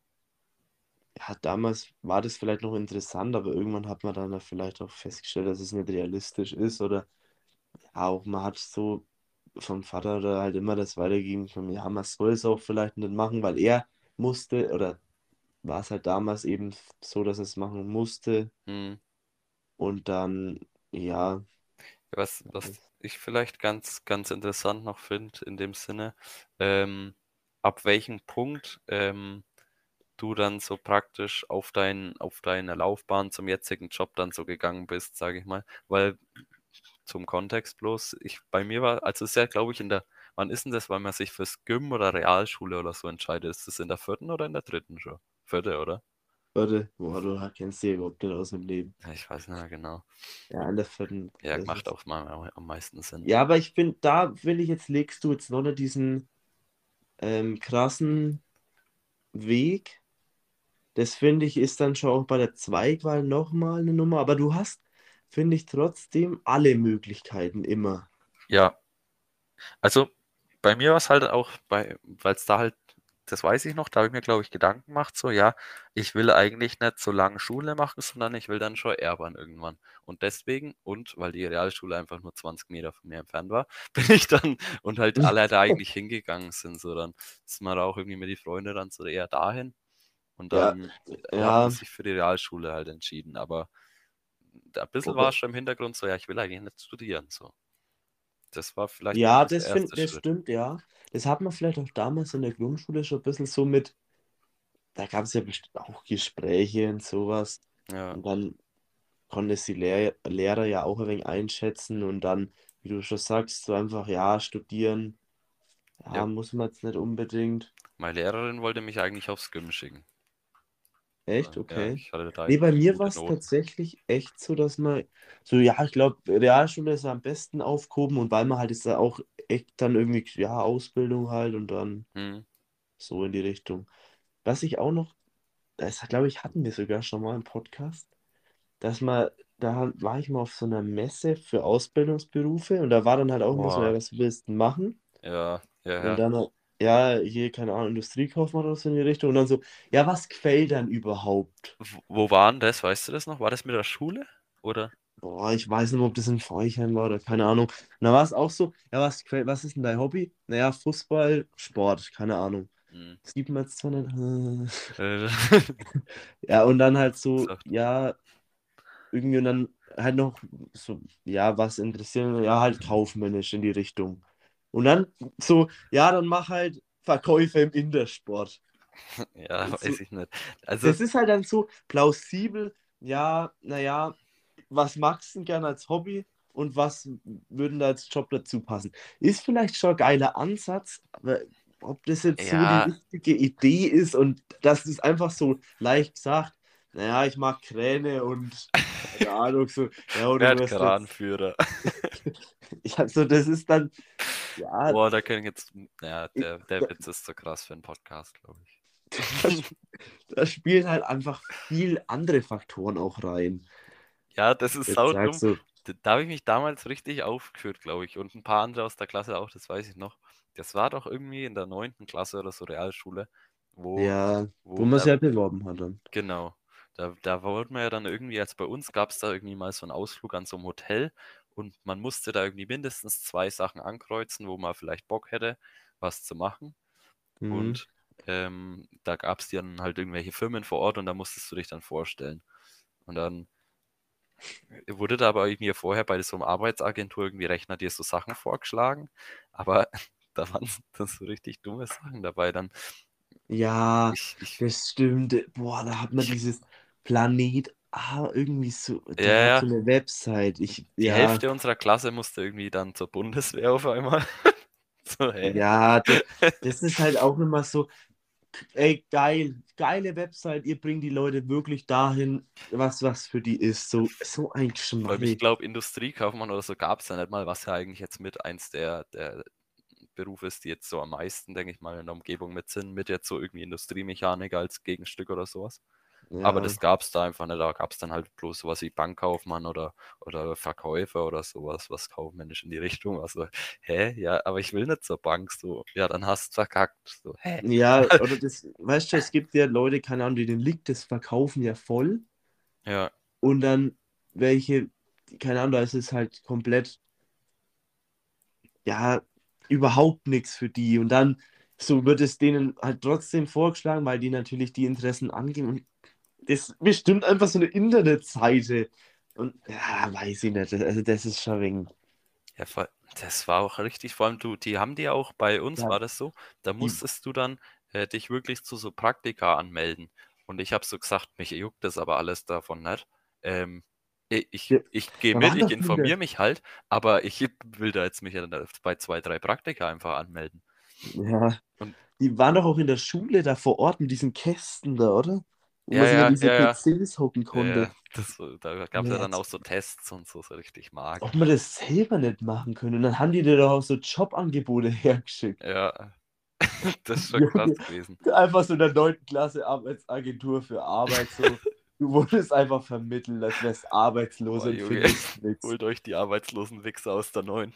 [1.19, 5.47] ja, damals war das vielleicht noch interessant, aber irgendwann hat man dann vielleicht auch festgestellt,
[5.47, 7.07] dass es nicht realistisch ist oder
[7.95, 9.05] ja, auch man hat so
[9.59, 12.97] vom Vater oder halt immer das weitergegeben von mir, ja, man soll es auch vielleicht
[12.97, 14.99] nicht machen, weil er musste oder
[15.63, 18.97] war es halt damals eben so, dass es machen musste Hm.
[19.77, 20.59] und dann,
[20.91, 21.43] ja,
[22.11, 26.15] Was, was ich vielleicht ganz, ganz interessant noch finde in dem Sinne,
[26.59, 27.15] ähm,
[27.61, 29.43] ab welchem Punkt ähm,
[30.17, 34.87] du dann so praktisch auf dein, auf deine Laufbahn zum jetzigen Job dann so gegangen
[34.87, 35.65] bist, sage ich mal.
[35.87, 36.17] Weil
[37.05, 40.05] zum Kontext bloß, ich, bei mir war, also ist ja, glaube ich, in der,
[40.35, 43.51] wann ist denn das, weil man sich fürs Gym oder Realschule oder so entscheidet?
[43.51, 45.19] Ist das in der vierten oder in der dritten schon?
[45.45, 46.03] Vierte, oder?
[46.53, 48.93] warte, boah, du kennst dich überhaupt nicht aus dem Leben.
[49.03, 50.03] Ja, ich weiß nicht genau.
[50.49, 51.31] Ja, in der vierten.
[51.41, 53.27] Ja, macht auch mal am- meisten Sinn.
[53.27, 56.27] Ja, aber ich finde, da will ich jetzt, legst du jetzt noch nicht diesen
[57.19, 58.43] ähm, krassen
[59.33, 60.01] Weg.
[60.97, 64.19] Das finde ich, ist dann schon auch bei der Zweigwahl nochmal eine Nummer.
[64.19, 64.81] Aber du hast,
[65.29, 68.09] finde ich, trotzdem alle Möglichkeiten immer.
[68.49, 68.77] Ja,
[69.81, 70.09] also
[70.61, 72.75] bei mir war es halt auch, weil es da halt,
[73.25, 75.53] das weiß ich noch, da habe ich mir, glaube ich, Gedanken gemacht, so, ja,
[75.93, 79.77] ich will eigentlich nicht so lange Schule machen, sondern ich will dann schon erben irgendwann.
[80.05, 84.05] Und deswegen, und weil die Realschule einfach nur 20 Meter von mir entfernt war, bin
[84.11, 87.13] ich dann, und halt alle da eigentlich hingegangen sind, so, dann
[87.45, 89.73] ist man da auch irgendwie mit die Freunde dann so eher dahin.
[90.37, 90.91] Und Ja, dann
[91.35, 93.37] hat Ja, man sich für die Realschule halt entschieden.
[93.37, 93.69] Aber
[94.73, 96.81] da ein bisschen Wobei- war es schon im Hintergrund so, ja, ich will eigentlich nicht
[96.81, 97.53] studieren, so.
[98.51, 100.77] Das war vielleicht ja, der das, find, das stimmt, ja.
[101.13, 103.95] Das hat man vielleicht auch damals in der Grundschule schon ein bisschen so mit,
[104.95, 107.61] da gab es ja bestimmt auch Gespräche und sowas.
[107.91, 108.57] Ja, Und dann
[109.29, 113.17] konnte es die Lehr Lehrer ja auch ein wenig einschätzen und dann, wie du schon
[113.19, 115.19] sagst, so einfach, ja, studieren,
[116.05, 116.27] ja, Ja.
[116.27, 117.73] muss man jetzt nicht unbedingt.
[117.97, 120.03] meine Lehrerin wollte mich eigentlich aufs Gym schicken.
[121.27, 121.57] Echt?
[121.69, 121.93] Ja, Okay.
[121.93, 125.05] ich hatte da Nee, bei mir war es tatsächlich echt so, dass man,
[125.43, 128.97] so, ja, ich glaube, Realschule ist am besten aufgehoben und weil man halt ist da
[128.99, 129.19] auch
[129.49, 132.39] echt dann irgendwie, ja, Ausbildung halt und dann Hm,
[132.97, 133.89] so in die Richtung.
[134.45, 135.15] Was ich auch noch,
[135.77, 138.07] das glaube ich, hatten wir sogar schon mal im Podcast,
[138.79, 143.17] dass man, da war ich mal auf so einer Messe für Ausbildungsberufe und da war
[143.17, 145.01] dann halt auch immer so, ja, was willst du machen?
[145.21, 146.19] ja, ja, Und ja.
[146.19, 146.47] dann,
[146.81, 149.61] ja, hier, keine Ahnung, Industriekaufmann oder so in die Richtung und dann so,
[149.91, 151.77] ja, was gefällt dann überhaupt?
[152.07, 152.83] Wo waren das?
[152.83, 153.39] Weißt du das noch?
[153.39, 154.25] War das mit der Schule?
[154.61, 154.91] Oder?
[155.19, 157.65] Boah, ich weiß nicht, ob das in Forchheim war oder keine Ahnung.
[157.67, 160.31] Und da war es auch so, ja, was gefällt, was ist denn dein Hobby?
[160.45, 162.69] Naja, Fußball, Sport, keine Ahnung.
[162.91, 163.17] Hm.
[163.23, 164.93] Sieht man jetzt zwar nicht.
[166.41, 168.13] Ja, und dann halt so, ja,
[169.11, 170.39] irgendwie und dann halt noch
[170.73, 174.23] so, ja, was interessiert, ja, halt kaufmännisch in die Richtung.
[174.77, 175.07] Und dann
[175.41, 178.61] so, ja, dann mach halt Verkäufe im Intersport.
[179.35, 180.29] ja, So- weiß ich nicht.
[180.65, 184.15] Also, Das ist halt dann so plausibel, ja, naja,
[184.69, 187.09] was magst du denn gerne als Hobby und was
[187.49, 188.91] würden da als Job dazu passen?
[189.19, 191.39] Ist vielleicht schon ein geiler Ansatz, aber
[191.81, 192.47] ob das jetzt Ja.
[192.49, 196.53] so die richtige Idee ist und das ist einfach so leicht gesagt,
[196.93, 201.55] naja, ich mag Kräne und keine Ahnung, so, ja, oder Kranführer?
[202.83, 203.91] ja, so, das ist dann,
[204.57, 208.33] ja, Boah, da können jetzt, ja, der, der Witz ist so krass für einen Podcast,
[208.41, 208.83] glaube ich.
[210.27, 213.65] da spielen halt einfach viel andere Faktoren auch rein.
[214.35, 215.33] Ja, das ist Jetzt saudumm.
[215.33, 218.17] sagst du, Da, habe ich mich damals richtig aufgeführt, glaube ich.
[218.17, 220.17] Und ein paar andere aus der Klasse auch, das weiß ich noch.
[220.55, 223.29] Das war doch irgendwie in der neunten Klasse oder so Realschule,
[223.73, 226.01] wo, ja, wo wo man sich halt beworben hat dann.
[226.11, 226.55] Genau.
[226.95, 229.71] Da, da wollten wir ja dann irgendwie, als bei uns gab es da irgendwie mal
[229.71, 231.13] so einen Ausflug an so einem Hotel
[231.57, 235.57] und man musste da irgendwie mindestens zwei Sachen ankreuzen, wo man vielleicht Bock hätte,
[236.01, 236.75] was zu machen.
[237.41, 237.77] Mhm.
[237.77, 237.89] Und
[238.27, 241.67] ähm, da gab es dann halt irgendwelche Firmen vor Ort und da musstest du dich
[241.67, 242.43] dann vorstellen.
[243.05, 243.47] Und dann
[244.87, 249.09] wurde da aber irgendwie vorher bei so einer Arbeitsagentur irgendwie Rechner dir so Sachen vorgeschlagen,
[249.51, 249.87] aber
[250.33, 252.51] da waren dann so richtig dumme Sachen dabei.
[252.51, 252.69] Dann
[253.49, 255.35] Ja, ich, ich, das stimmt.
[255.53, 256.61] Boah, da hat man Ich- dieses
[257.03, 260.59] Planet A irgendwie so, Ja, so eine Website.
[260.59, 264.23] Ich, die Hälfte unserer Klasse musste irgendwie dann zur Bundeswehr auf einmal.
[265.03, 266.21] so, ja, das,
[266.61, 267.87] das ist halt auch immer so,
[268.73, 273.89] ey, geil, geile Website, ihr bringt die Leute wirklich dahin, was was für die ist.
[273.89, 277.65] So, so ein Weil ich glaube, Industriekaufmann oder so gab es ja nicht mal, was
[277.65, 279.43] ja eigentlich jetzt mit eins der, der
[280.15, 282.93] Berufe ist, die jetzt so am meisten, denke ich mal, in der Umgebung mit sind,
[282.93, 285.81] mit jetzt so irgendwie Industriemechaniker als Gegenstück oder sowas.
[286.41, 287.59] Aber Ja, das gab es da einfach nicht.
[287.59, 292.09] Da gab es dann halt bloß sowas wie Bankkaufmann oder, oder Verkäufer oder sowas, was
[292.09, 293.27] kaufmännisch in die Richtung war.
[293.27, 293.47] So,
[293.81, 294.13] hä?
[294.19, 295.51] Ja, aber ich will nicht zur Bank.
[295.51, 296.97] So, ja, dann hast du verkackt.
[297.23, 297.61] So, hä?
[297.61, 301.61] ja, oder das, weißt du, es gibt ja Leute, keine Ahnung, denen liegt das Verkaufen
[301.63, 302.21] ja voll.
[302.85, 303.97] Ja, Und dann
[304.33, 304.89] welche,
[305.39, 306.99] keine Ahnung, da ist es halt komplett
[308.85, 309.21] ja,
[309.69, 310.99] überhaupt nichts für die.
[310.99, 311.41] Und dann
[311.79, 315.67] so wird es denen halt trotzdem vorgeschlagen, weil die natürlich die Interessen angehen.
[315.67, 315.85] Und
[316.47, 318.89] das ist bestimmt einfach so eine Internetseite.
[319.35, 320.73] Und ja, weiß ich nicht.
[320.73, 321.89] Also das ist schon wegen.
[322.57, 322.65] Ja,
[323.21, 324.15] das war auch richtig.
[324.15, 325.89] Vor allem, du, die haben die auch bei uns, ja.
[325.89, 326.33] war das so.
[326.63, 327.59] Da musstest du dann
[327.93, 330.09] äh, dich wirklich zu so Praktika anmelden.
[330.47, 333.05] Und ich habe so gesagt, mich juckt das aber alles davon nicht.
[333.43, 333.83] Ähm,
[334.29, 338.35] ich, ich gehe mit, ich informiere mich halt, aber ich will da jetzt mich
[338.81, 340.61] bei zwei, drei Praktika einfach anmelden.
[341.13, 341.57] Ja.
[341.79, 345.11] Und die waren doch auch in der Schule da vor Ort mit diesen Kästen da,
[345.11, 345.43] oder?
[345.87, 347.89] Wo ja, man ja, diese ja, PCs hocken konnte.
[348.13, 351.21] Das, da gab es ja dann auch so Tests und so, so richtig mag.
[351.21, 352.95] Ob man das selber nicht machen können.
[352.95, 355.63] Und dann haben die dir doch auch so Jobangebote hergeschickt.
[355.63, 356.11] Ja,
[357.05, 358.17] das ist schon krass gewesen.
[358.33, 359.15] Einfach so in der 9.
[359.25, 361.29] Klasse Arbeitsagentur für Arbeit.
[361.29, 361.43] So.
[361.99, 365.65] du wurdest einfach vermittelt, als wärst arbeitslos Boah, und findest nichts.
[365.65, 367.73] Holt euch die arbeitslosen Wichser aus der 9.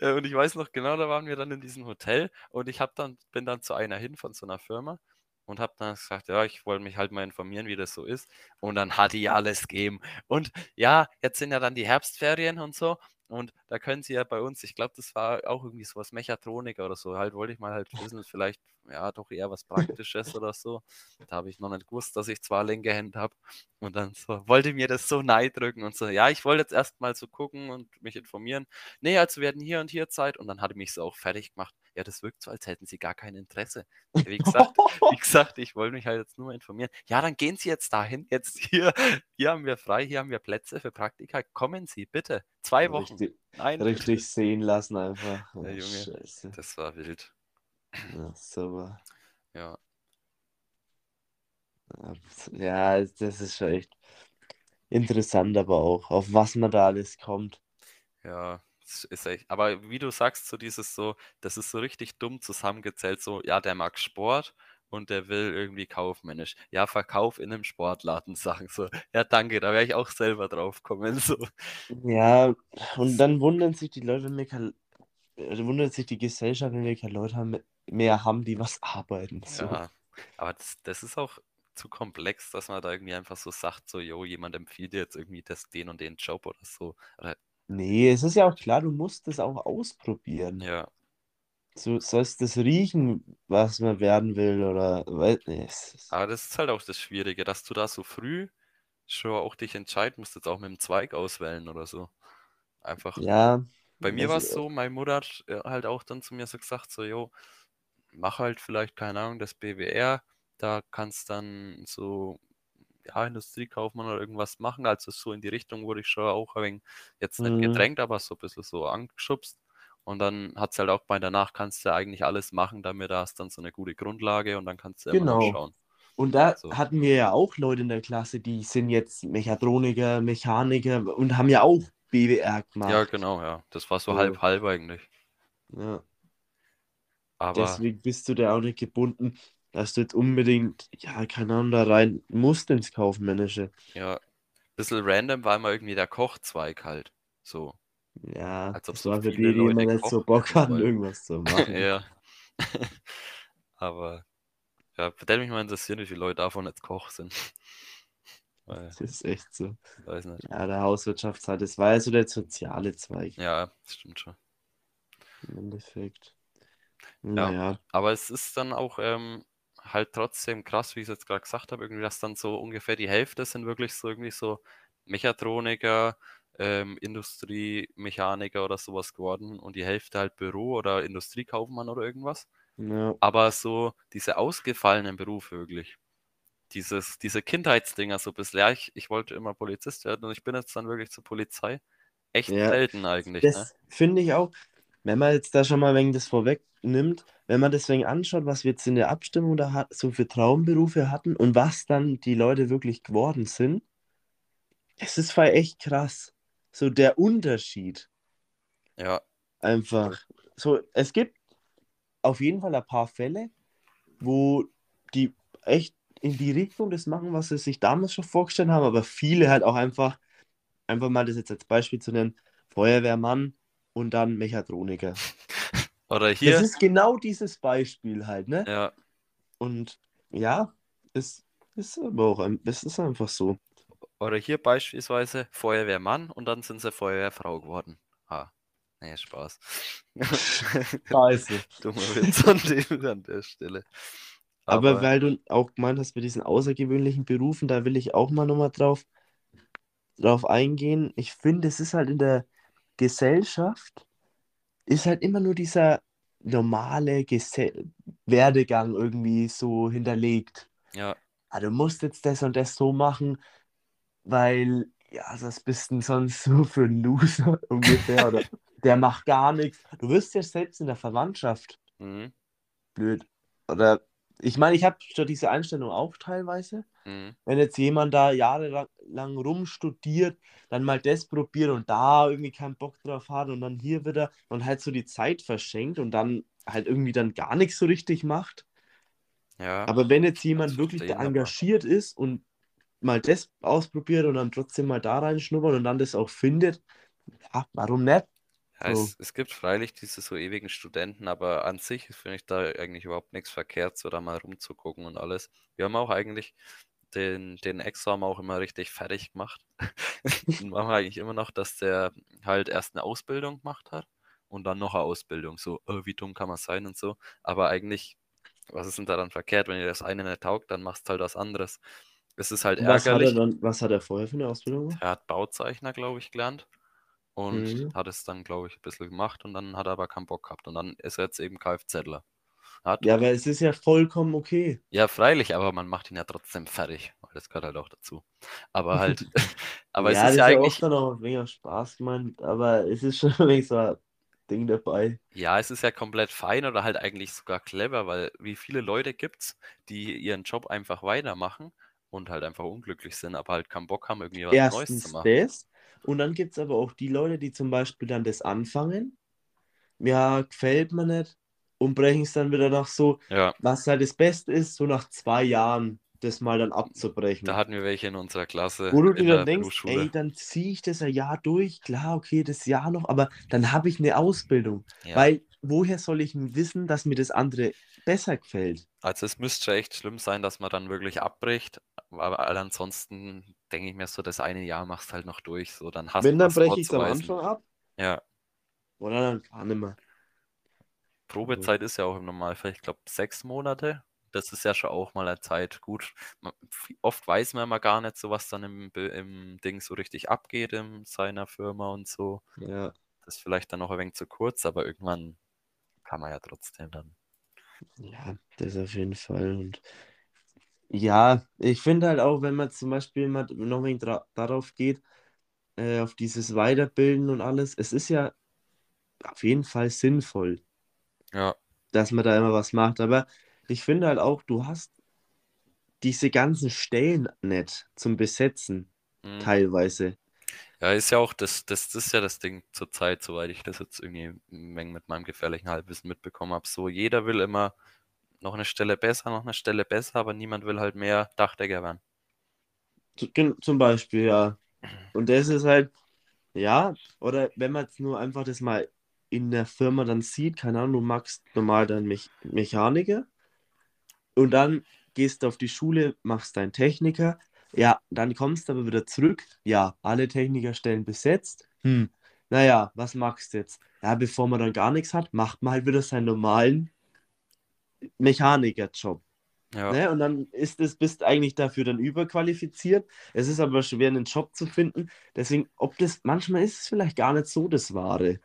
[0.00, 2.94] und ich weiß noch genau, da waren wir dann in diesem Hotel und ich hab
[2.94, 4.98] dann, bin dann zu einer hin von so einer Firma
[5.46, 8.28] und habe dann gesagt, ja, ich wollte mich halt mal informieren, wie das so ist.
[8.60, 10.00] Und dann hat die alles gegeben.
[10.26, 12.98] Und ja, jetzt sind ja dann die Herbstferien und so.
[13.28, 16.84] Und da können sie ja bei uns, ich glaube, das war auch irgendwie sowas Mechatroniker
[16.86, 17.16] oder so.
[17.16, 20.82] Halt wollte ich mal halt wissen, vielleicht ja doch eher was Praktisches oder so.
[21.28, 23.34] Da habe ich noch nicht gewusst, dass ich zwar linke Hände habe.
[23.80, 27.14] Und dann so, wollte mir das so drücken und so, ja, ich wollte jetzt erstmal
[27.14, 28.66] so gucken und mich informieren.
[29.00, 31.54] Nee, also wir hatten hier und hier Zeit und dann hatte mich so auch fertig
[31.54, 31.74] gemacht.
[31.94, 33.86] Ja, das wirkt so, als hätten sie gar kein Interesse.
[34.12, 34.76] Wie gesagt,
[35.12, 36.90] wie gesagt ich wollte mich halt jetzt nur informieren.
[37.06, 38.26] Ja, dann gehen Sie jetzt dahin.
[38.30, 38.92] Jetzt hier,
[39.36, 41.42] hier haben wir frei, hier haben wir Plätze für Praktika.
[41.52, 42.44] Kommen Sie, bitte.
[42.62, 43.12] Zwei Wochen.
[43.12, 45.54] Richtig, Nein, richtig sehen lassen einfach.
[45.54, 46.50] Oh, Junge, Scheiße.
[46.56, 47.33] das war wild.
[48.02, 48.98] Ja, super.
[49.54, 49.78] Ja.
[52.52, 53.92] Ja, das ist schon echt
[54.90, 57.60] interessant, aber auch, auf was man da alles kommt.
[58.24, 58.62] Ja,
[59.10, 59.50] ist echt.
[59.50, 63.60] Aber wie du sagst, so dieses so, das ist so richtig dumm zusammengezählt, so, ja,
[63.60, 64.54] der mag Sport
[64.90, 66.56] und der will irgendwie kaufmännisch.
[66.70, 68.88] Ja, Verkauf in einem Sportladen sagen so.
[69.14, 71.18] Ja, danke, da wäre ich auch selber drauf kommen.
[71.18, 71.36] So.
[71.88, 72.54] Ja,
[72.96, 74.72] und dann wundern sich die Leute, wenn wir
[75.36, 77.58] äh, wundert sich die Gesellschaft, wenn wir keine Leute haben,
[77.90, 79.42] mehr haben, die was arbeiten.
[79.46, 79.64] So.
[79.64, 79.90] Ja,
[80.36, 81.38] aber das, das ist auch
[81.74, 85.16] zu komplex, dass man da irgendwie einfach so sagt, so, jo, jemand empfiehlt dir jetzt
[85.16, 86.94] irgendwie das, den und den Job oder so.
[87.18, 90.60] Oder Nee, es ist ja auch klar, du musst es auch ausprobieren.
[90.60, 90.88] Ja.
[91.82, 95.96] Du sollst das riechen, was man werden will, oder weiß nicht.
[96.10, 98.48] Aber das ist halt auch das Schwierige, dass du da so früh
[99.06, 102.08] schon auch dich entscheiden musst, jetzt auch mit dem Zweig auswählen oder so.
[102.82, 103.18] Einfach.
[103.18, 103.64] Ja.
[103.98, 106.58] Bei mir war es so, meine Mutter hat äh, halt auch dann zu mir so
[106.58, 107.30] gesagt, so, jo,
[108.14, 110.22] mach halt vielleicht, keine Ahnung, das BWR,
[110.58, 112.38] da kannst dann so
[113.06, 114.86] ja, Industriekaufmann oder irgendwas machen.
[114.86, 116.82] Also so in die Richtung wurde ich schon auch ein wenig,
[117.20, 117.62] jetzt nicht mhm.
[117.62, 119.58] gedrängt, aber so ein bisschen so angeschubst.
[120.04, 123.20] Und dann hat es halt auch bei danach kannst du eigentlich alles machen, damit da
[123.20, 125.40] hast dann so eine gute Grundlage und dann kannst du genau.
[125.40, 125.74] immer schauen.
[126.16, 126.72] Und da so.
[126.72, 131.48] hatten wir ja auch Leute in der Klasse, die sind jetzt Mechatroniker, Mechaniker und haben
[131.48, 132.90] ja auch BWR gemacht.
[132.90, 133.64] Ja, genau, ja.
[133.70, 134.18] Das war so ja.
[134.18, 135.00] halb halb eigentlich.
[135.70, 136.02] Ja.
[137.44, 139.38] Aber Deswegen bist du da auch nicht gebunden
[139.74, 143.72] dass du jetzt unbedingt, ja, keine Ahnung, da rein musst ins Kaufmännische.
[143.94, 144.20] Ja, ein
[144.76, 147.12] bisschen random war immer irgendwie der Kochzweig halt.
[147.42, 147.74] So.
[148.22, 151.24] Ja, Als ob das so war für die, die immer nicht so Bock hatten, irgendwas
[151.24, 151.74] zu machen.
[151.76, 152.04] ja.
[153.74, 154.24] Aber
[154.96, 157.34] ja, würde mich mal interessieren, wie viele Leute davon jetzt Koch sind.
[158.66, 159.76] Weil, das ist echt so.
[160.04, 160.44] Weiß nicht.
[160.48, 163.36] Ja, der Hauswirtschaftszeit, das war ja so der soziale Zweig.
[163.36, 164.36] Ja, das stimmt schon.
[165.48, 166.34] Im Endeffekt.
[167.22, 167.72] Naja.
[167.72, 169.44] Ja, aber es ist dann auch, ähm,
[169.84, 172.96] halt trotzdem krass, wie ich es jetzt gerade gesagt habe, irgendwie, dass dann so ungefähr
[172.96, 174.62] die Hälfte sind wirklich so irgendwie so
[175.04, 176.16] Mechatroniker,
[176.58, 182.48] ähm, Industriemechaniker oder sowas geworden und die Hälfte halt Büro oder Industriekaufmann oder irgendwas.
[182.76, 183.14] Ja.
[183.20, 185.96] Aber so diese ausgefallenen Berufe wirklich.
[186.72, 188.60] Dieses, diese Kindheitsdinger so bisschen.
[188.60, 191.80] Ja, ich, ich wollte immer Polizist werden und ich bin jetzt dann wirklich zur Polizei.
[192.32, 192.68] Echt ja.
[192.68, 193.42] selten eigentlich.
[193.42, 193.78] Das ne?
[193.88, 194.50] finde ich auch,
[195.04, 196.26] wenn man jetzt da schon mal wegen das
[196.84, 201.10] vorwegnimmt, wenn man deswegen anschaut, was wir jetzt in der Abstimmung da so für Traumberufe
[201.10, 203.82] hatten und was dann die Leute wirklich geworden sind,
[204.96, 206.32] es ist voll echt krass.
[206.70, 208.08] So der Unterschied.
[208.98, 209.20] Ja.
[209.60, 210.24] Einfach.
[210.56, 211.36] So, es gibt
[212.22, 213.50] auf jeden Fall ein paar Fälle,
[214.20, 214.64] wo
[215.14, 219.02] die echt in die Richtung das machen, was sie sich damals schon vorgestellt haben, aber
[219.02, 220.18] viele halt auch einfach,
[220.86, 222.36] einfach mal das jetzt als Beispiel zu nennen,
[222.70, 223.54] Feuerwehrmann
[223.92, 225.14] und dann Mechatroniker.
[226.14, 226.52] Oder hier.
[226.52, 228.64] Das ist genau dieses Beispiel halt, ne?
[228.66, 228.92] Ja.
[229.58, 229.98] Und
[230.30, 230.72] ja,
[231.12, 233.58] es ist aber auch es ist einfach so.
[234.20, 237.98] Oder hier beispielsweise Feuerwehrmann und dann sind sie Feuerwehrfrau geworden.
[238.28, 238.48] Ah.
[239.00, 239.58] Nee, Spaß.
[241.10, 241.60] Scheiße.
[241.82, 243.84] Dummer Witz an, dem, an der Stelle.
[244.66, 248.30] Aber, Aber weil du auch gemeint hast, mit diesen außergewöhnlichen Berufen, da will ich auch
[248.30, 249.04] mal nochmal drauf,
[250.16, 251.12] drauf eingehen.
[251.16, 252.46] Ich finde, es ist halt in der
[252.96, 254.06] Gesellschaft,
[254.86, 256.00] ist halt immer nur dieser
[256.40, 257.72] normale Gese
[258.26, 260.68] Werdegang irgendwie so hinterlegt.
[260.92, 261.14] ja,
[261.50, 263.38] Ah, du musst jetzt das und das so machen,
[264.24, 268.28] weil, ja, das bist du sonst so für ein Loser ungefähr.
[268.28, 268.44] Oder
[268.84, 269.80] der macht gar nichts.
[269.98, 272.32] Du wirst ja selbst in der Verwandtschaft mhm,
[272.94, 273.26] blöd.
[273.68, 274.06] Oder
[274.40, 276.84] ich meine, ich habe schon diese Einstellung auch teilweise.
[277.06, 280.38] Mhm, Wenn jetzt jemand da jahrelang lang rumstudiert,
[280.70, 284.30] dann mal das probiert und da irgendwie keinen Bock drauf hat und dann hier wieder
[284.48, 288.24] und halt so die Zeit verschenkt und dann halt irgendwie dann gar nichts so richtig
[288.24, 288.66] macht.
[289.58, 292.44] ja, Aber wenn jetzt jemand wirklich da verstehen, aber- engagiert ist und
[293.00, 296.82] mal das ausprobiert und dann trotzdem mal da reinschnuppern und dann das auch findet,
[297.54, 298.26] ja, warum nicht?
[298.80, 298.90] Ja, So.
[298.90, 303.04] es, es gibt freilich diese so ewigen Studenten, aber an sich finde ich da eigentlich
[303.04, 305.50] überhaupt nichts verkehrt, so da mal rumzugucken und alles.
[305.76, 306.54] Wir haben auch eigentlich
[307.14, 309.62] den, den wir auch immer richtig fertig gemacht.
[310.60, 312.12] Den machen wir eigentlich immer noch, dass der
[312.44, 314.06] halt erst eine Ausbildung gemacht hat
[314.48, 315.58] und dann noch eine Ausbildung.
[315.58, 317.16] So, äh, wie dumm kann man sein und so.
[317.42, 318.16] Aber eigentlich,
[318.70, 319.68] was ist denn daran verkehrt?
[319.68, 321.80] Wenn dir das eine nicht taugt, dann machst du halt was anderes.
[322.36, 323.34] Es ist halt Was hat er ärgerlich.
[323.34, 325.02] dann, was hat er vorher für eine Ausbildung gemacht?
[325.02, 326.66] Er hat Bauzeichner, glaube ich, gelernt
[327.34, 327.94] und Mhm.
[327.94, 330.44] hat es dann, glaube ich, ein bisschen gemacht und dann hat er aber keinen Bock
[330.44, 332.24] gehabt und dann ist er jetzt eben Kfzler.
[332.84, 334.82] Hat, Ja, aber es ist ja vollkommen okay.
[334.90, 338.24] ja, freilich, aber man macht ihn ja trotzdem fertig, das gehört halt auch dazu.
[338.72, 339.28] Aber halt,
[339.92, 343.02] aber ja, es ist ja das eigentlich, dann auch ein wenig Spaß gemeint, aber es
[343.02, 343.96] ist schon wenig so ein
[344.50, 345.18] Ding dabei.
[345.34, 349.12] ja, es ist ja komplett fein oder halt eigentlich sogar clever, weil wie viele Leute
[349.14, 351.72] gibt's, die ihren Job einfach weitermachen
[352.10, 355.10] und halt einfach unglücklich sind, aber halt keinen Bock haben, irgendwie was Neues zu Erstens
[355.10, 355.42] machen.
[355.42, 355.68] das.
[356.02, 359.16] Und dann gibt es aber auch die Leute, die zum Beispiel dann das anfangen.
[359.98, 361.38] Ja, gefällt mir nicht.
[361.78, 365.08] Und brechen es dann wieder nach so, Ja, was halt das Beste ist, so nach
[365.10, 367.46] zwei Jahren das mal dann abzubrechen.
[367.46, 370.72] da hatten wir welche in unserer Klasse Wo du dir dann denkst, ey, dann ziehe
[370.72, 374.16] ich das ein Jahr durch, klar, okay, das Jahr noch, aber dann habe ich eine
[374.16, 374.84] Ausbildung.
[375.04, 375.16] Ja.
[375.16, 377.72] Weil woher soll ich wissen, dass mir das andere
[378.06, 378.86] besser gefällt?
[379.02, 381.80] Also es müsste schon echt schlimm sein, dass man dann wirklich abbricht.
[382.10, 385.72] Aber ansonsten denke ich mir so, das eine Jahr machst halt noch durch.
[385.72, 387.02] So, dann hast Wenn, dann breche ich es am.
[387.02, 387.62] Anfang ab.
[387.98, 388.22] Ja,
[388.98, 389.96] Oder dann gar nicht mehr.
[391.28, 394.02] Probezeit ist ja auch im Normalfall, ich glaube, sechs Monate.
[394.32, 395.80] Das ist ja schon auch mal eine Zeit.
[395.80, 396.52] Gut, man,
[397.02, 400.72] oft weiß man immer gar nicht so, was dann im, im Ding so richtig abgeht
[400.72, 402.42] in seiner Firma und so.
[402.56, 402.92] Ja.
[403.24, 405.36] Das ist vielleicht dann noch ein wenig zu kurz, aber irgendwann
[406.02, 407.14] kann man ja trotzdem dann.
[407.96, 409.56] Ja, das auf jeden Fall.
[409.56, 409.80] Und
[410.88, 414.02] ja, ich finde halt auch, wenn man zum Beispiel mal noch ein wenig
[414.34, 415.00] darauf geht,
[415.76, 418.32] äh, auf dieses Weiterbilden und alles, es ist ja
[419.24, 420.62] auf jeden Fall sinnvoll,
[421.34, 421.54] Ja,
[421.94, 423.00] dass man da immer was macht.
[423.00, 423.26] Aber
[423.68, 424.90] ich finde halt auch, du hast
[426.02, 428.90] diese ganzen Stellen nicht zum Besetzen,
[429.22, 429.38] mm.
[429.40, 430.18] teilweise.
[430.80, 433.62] Ja, ist ja auch das, das, das ist ja das Ding zur Zeit, soweit ich
[433.62, 436.68] das jetzt irgendwie wenig mit meinem gefährlichen Halbwissen mitbekommen habe.
[436.68, 437.74] So, jeder will immer
[438.40, 442.00] noch eine Stelle besser, noch eine Stelle besser, aber niemand will halt mehr Dachdecker werden.
[443.62, 444.58] Zum Beispiel, ja.
[445.14, 445.90] Und das ist halt,
[446.52, 448.90] ja, oder wenn man jetzt nur einfach das mal
[449.34, 453.26] in der Firma dann sieht, keine Ahnung, du magst normal dann Mech Mechaniker
[454.34, 457.38] und dann gehst du auf die Schule, machst deinen Techniker,
[457.72, 462.10] ja, dann kommst du aber wieder zurück, ja, alle Technikerstellen besetzt, hm,
[462.50, 463.80] naja, was machst du jetzt?
[464.02, 466.90] Ja, bevor man dann gar nichts hat, macht man halt wieder seinen normalen
[468.18, 469.22] Mechanikerjob.
[469.74, 470.10] Ja, Ne?
[470.10, 473.08] Und dann ist es, bist eigentlich dafür dann überqualifiziert.
[473.32, 475.10] Es ist aber schwer, einen Job zu finden.
[475.34, 478.38] Deswegen, ob das, manchmal ist es vielleicht gar nicht so das Wahre.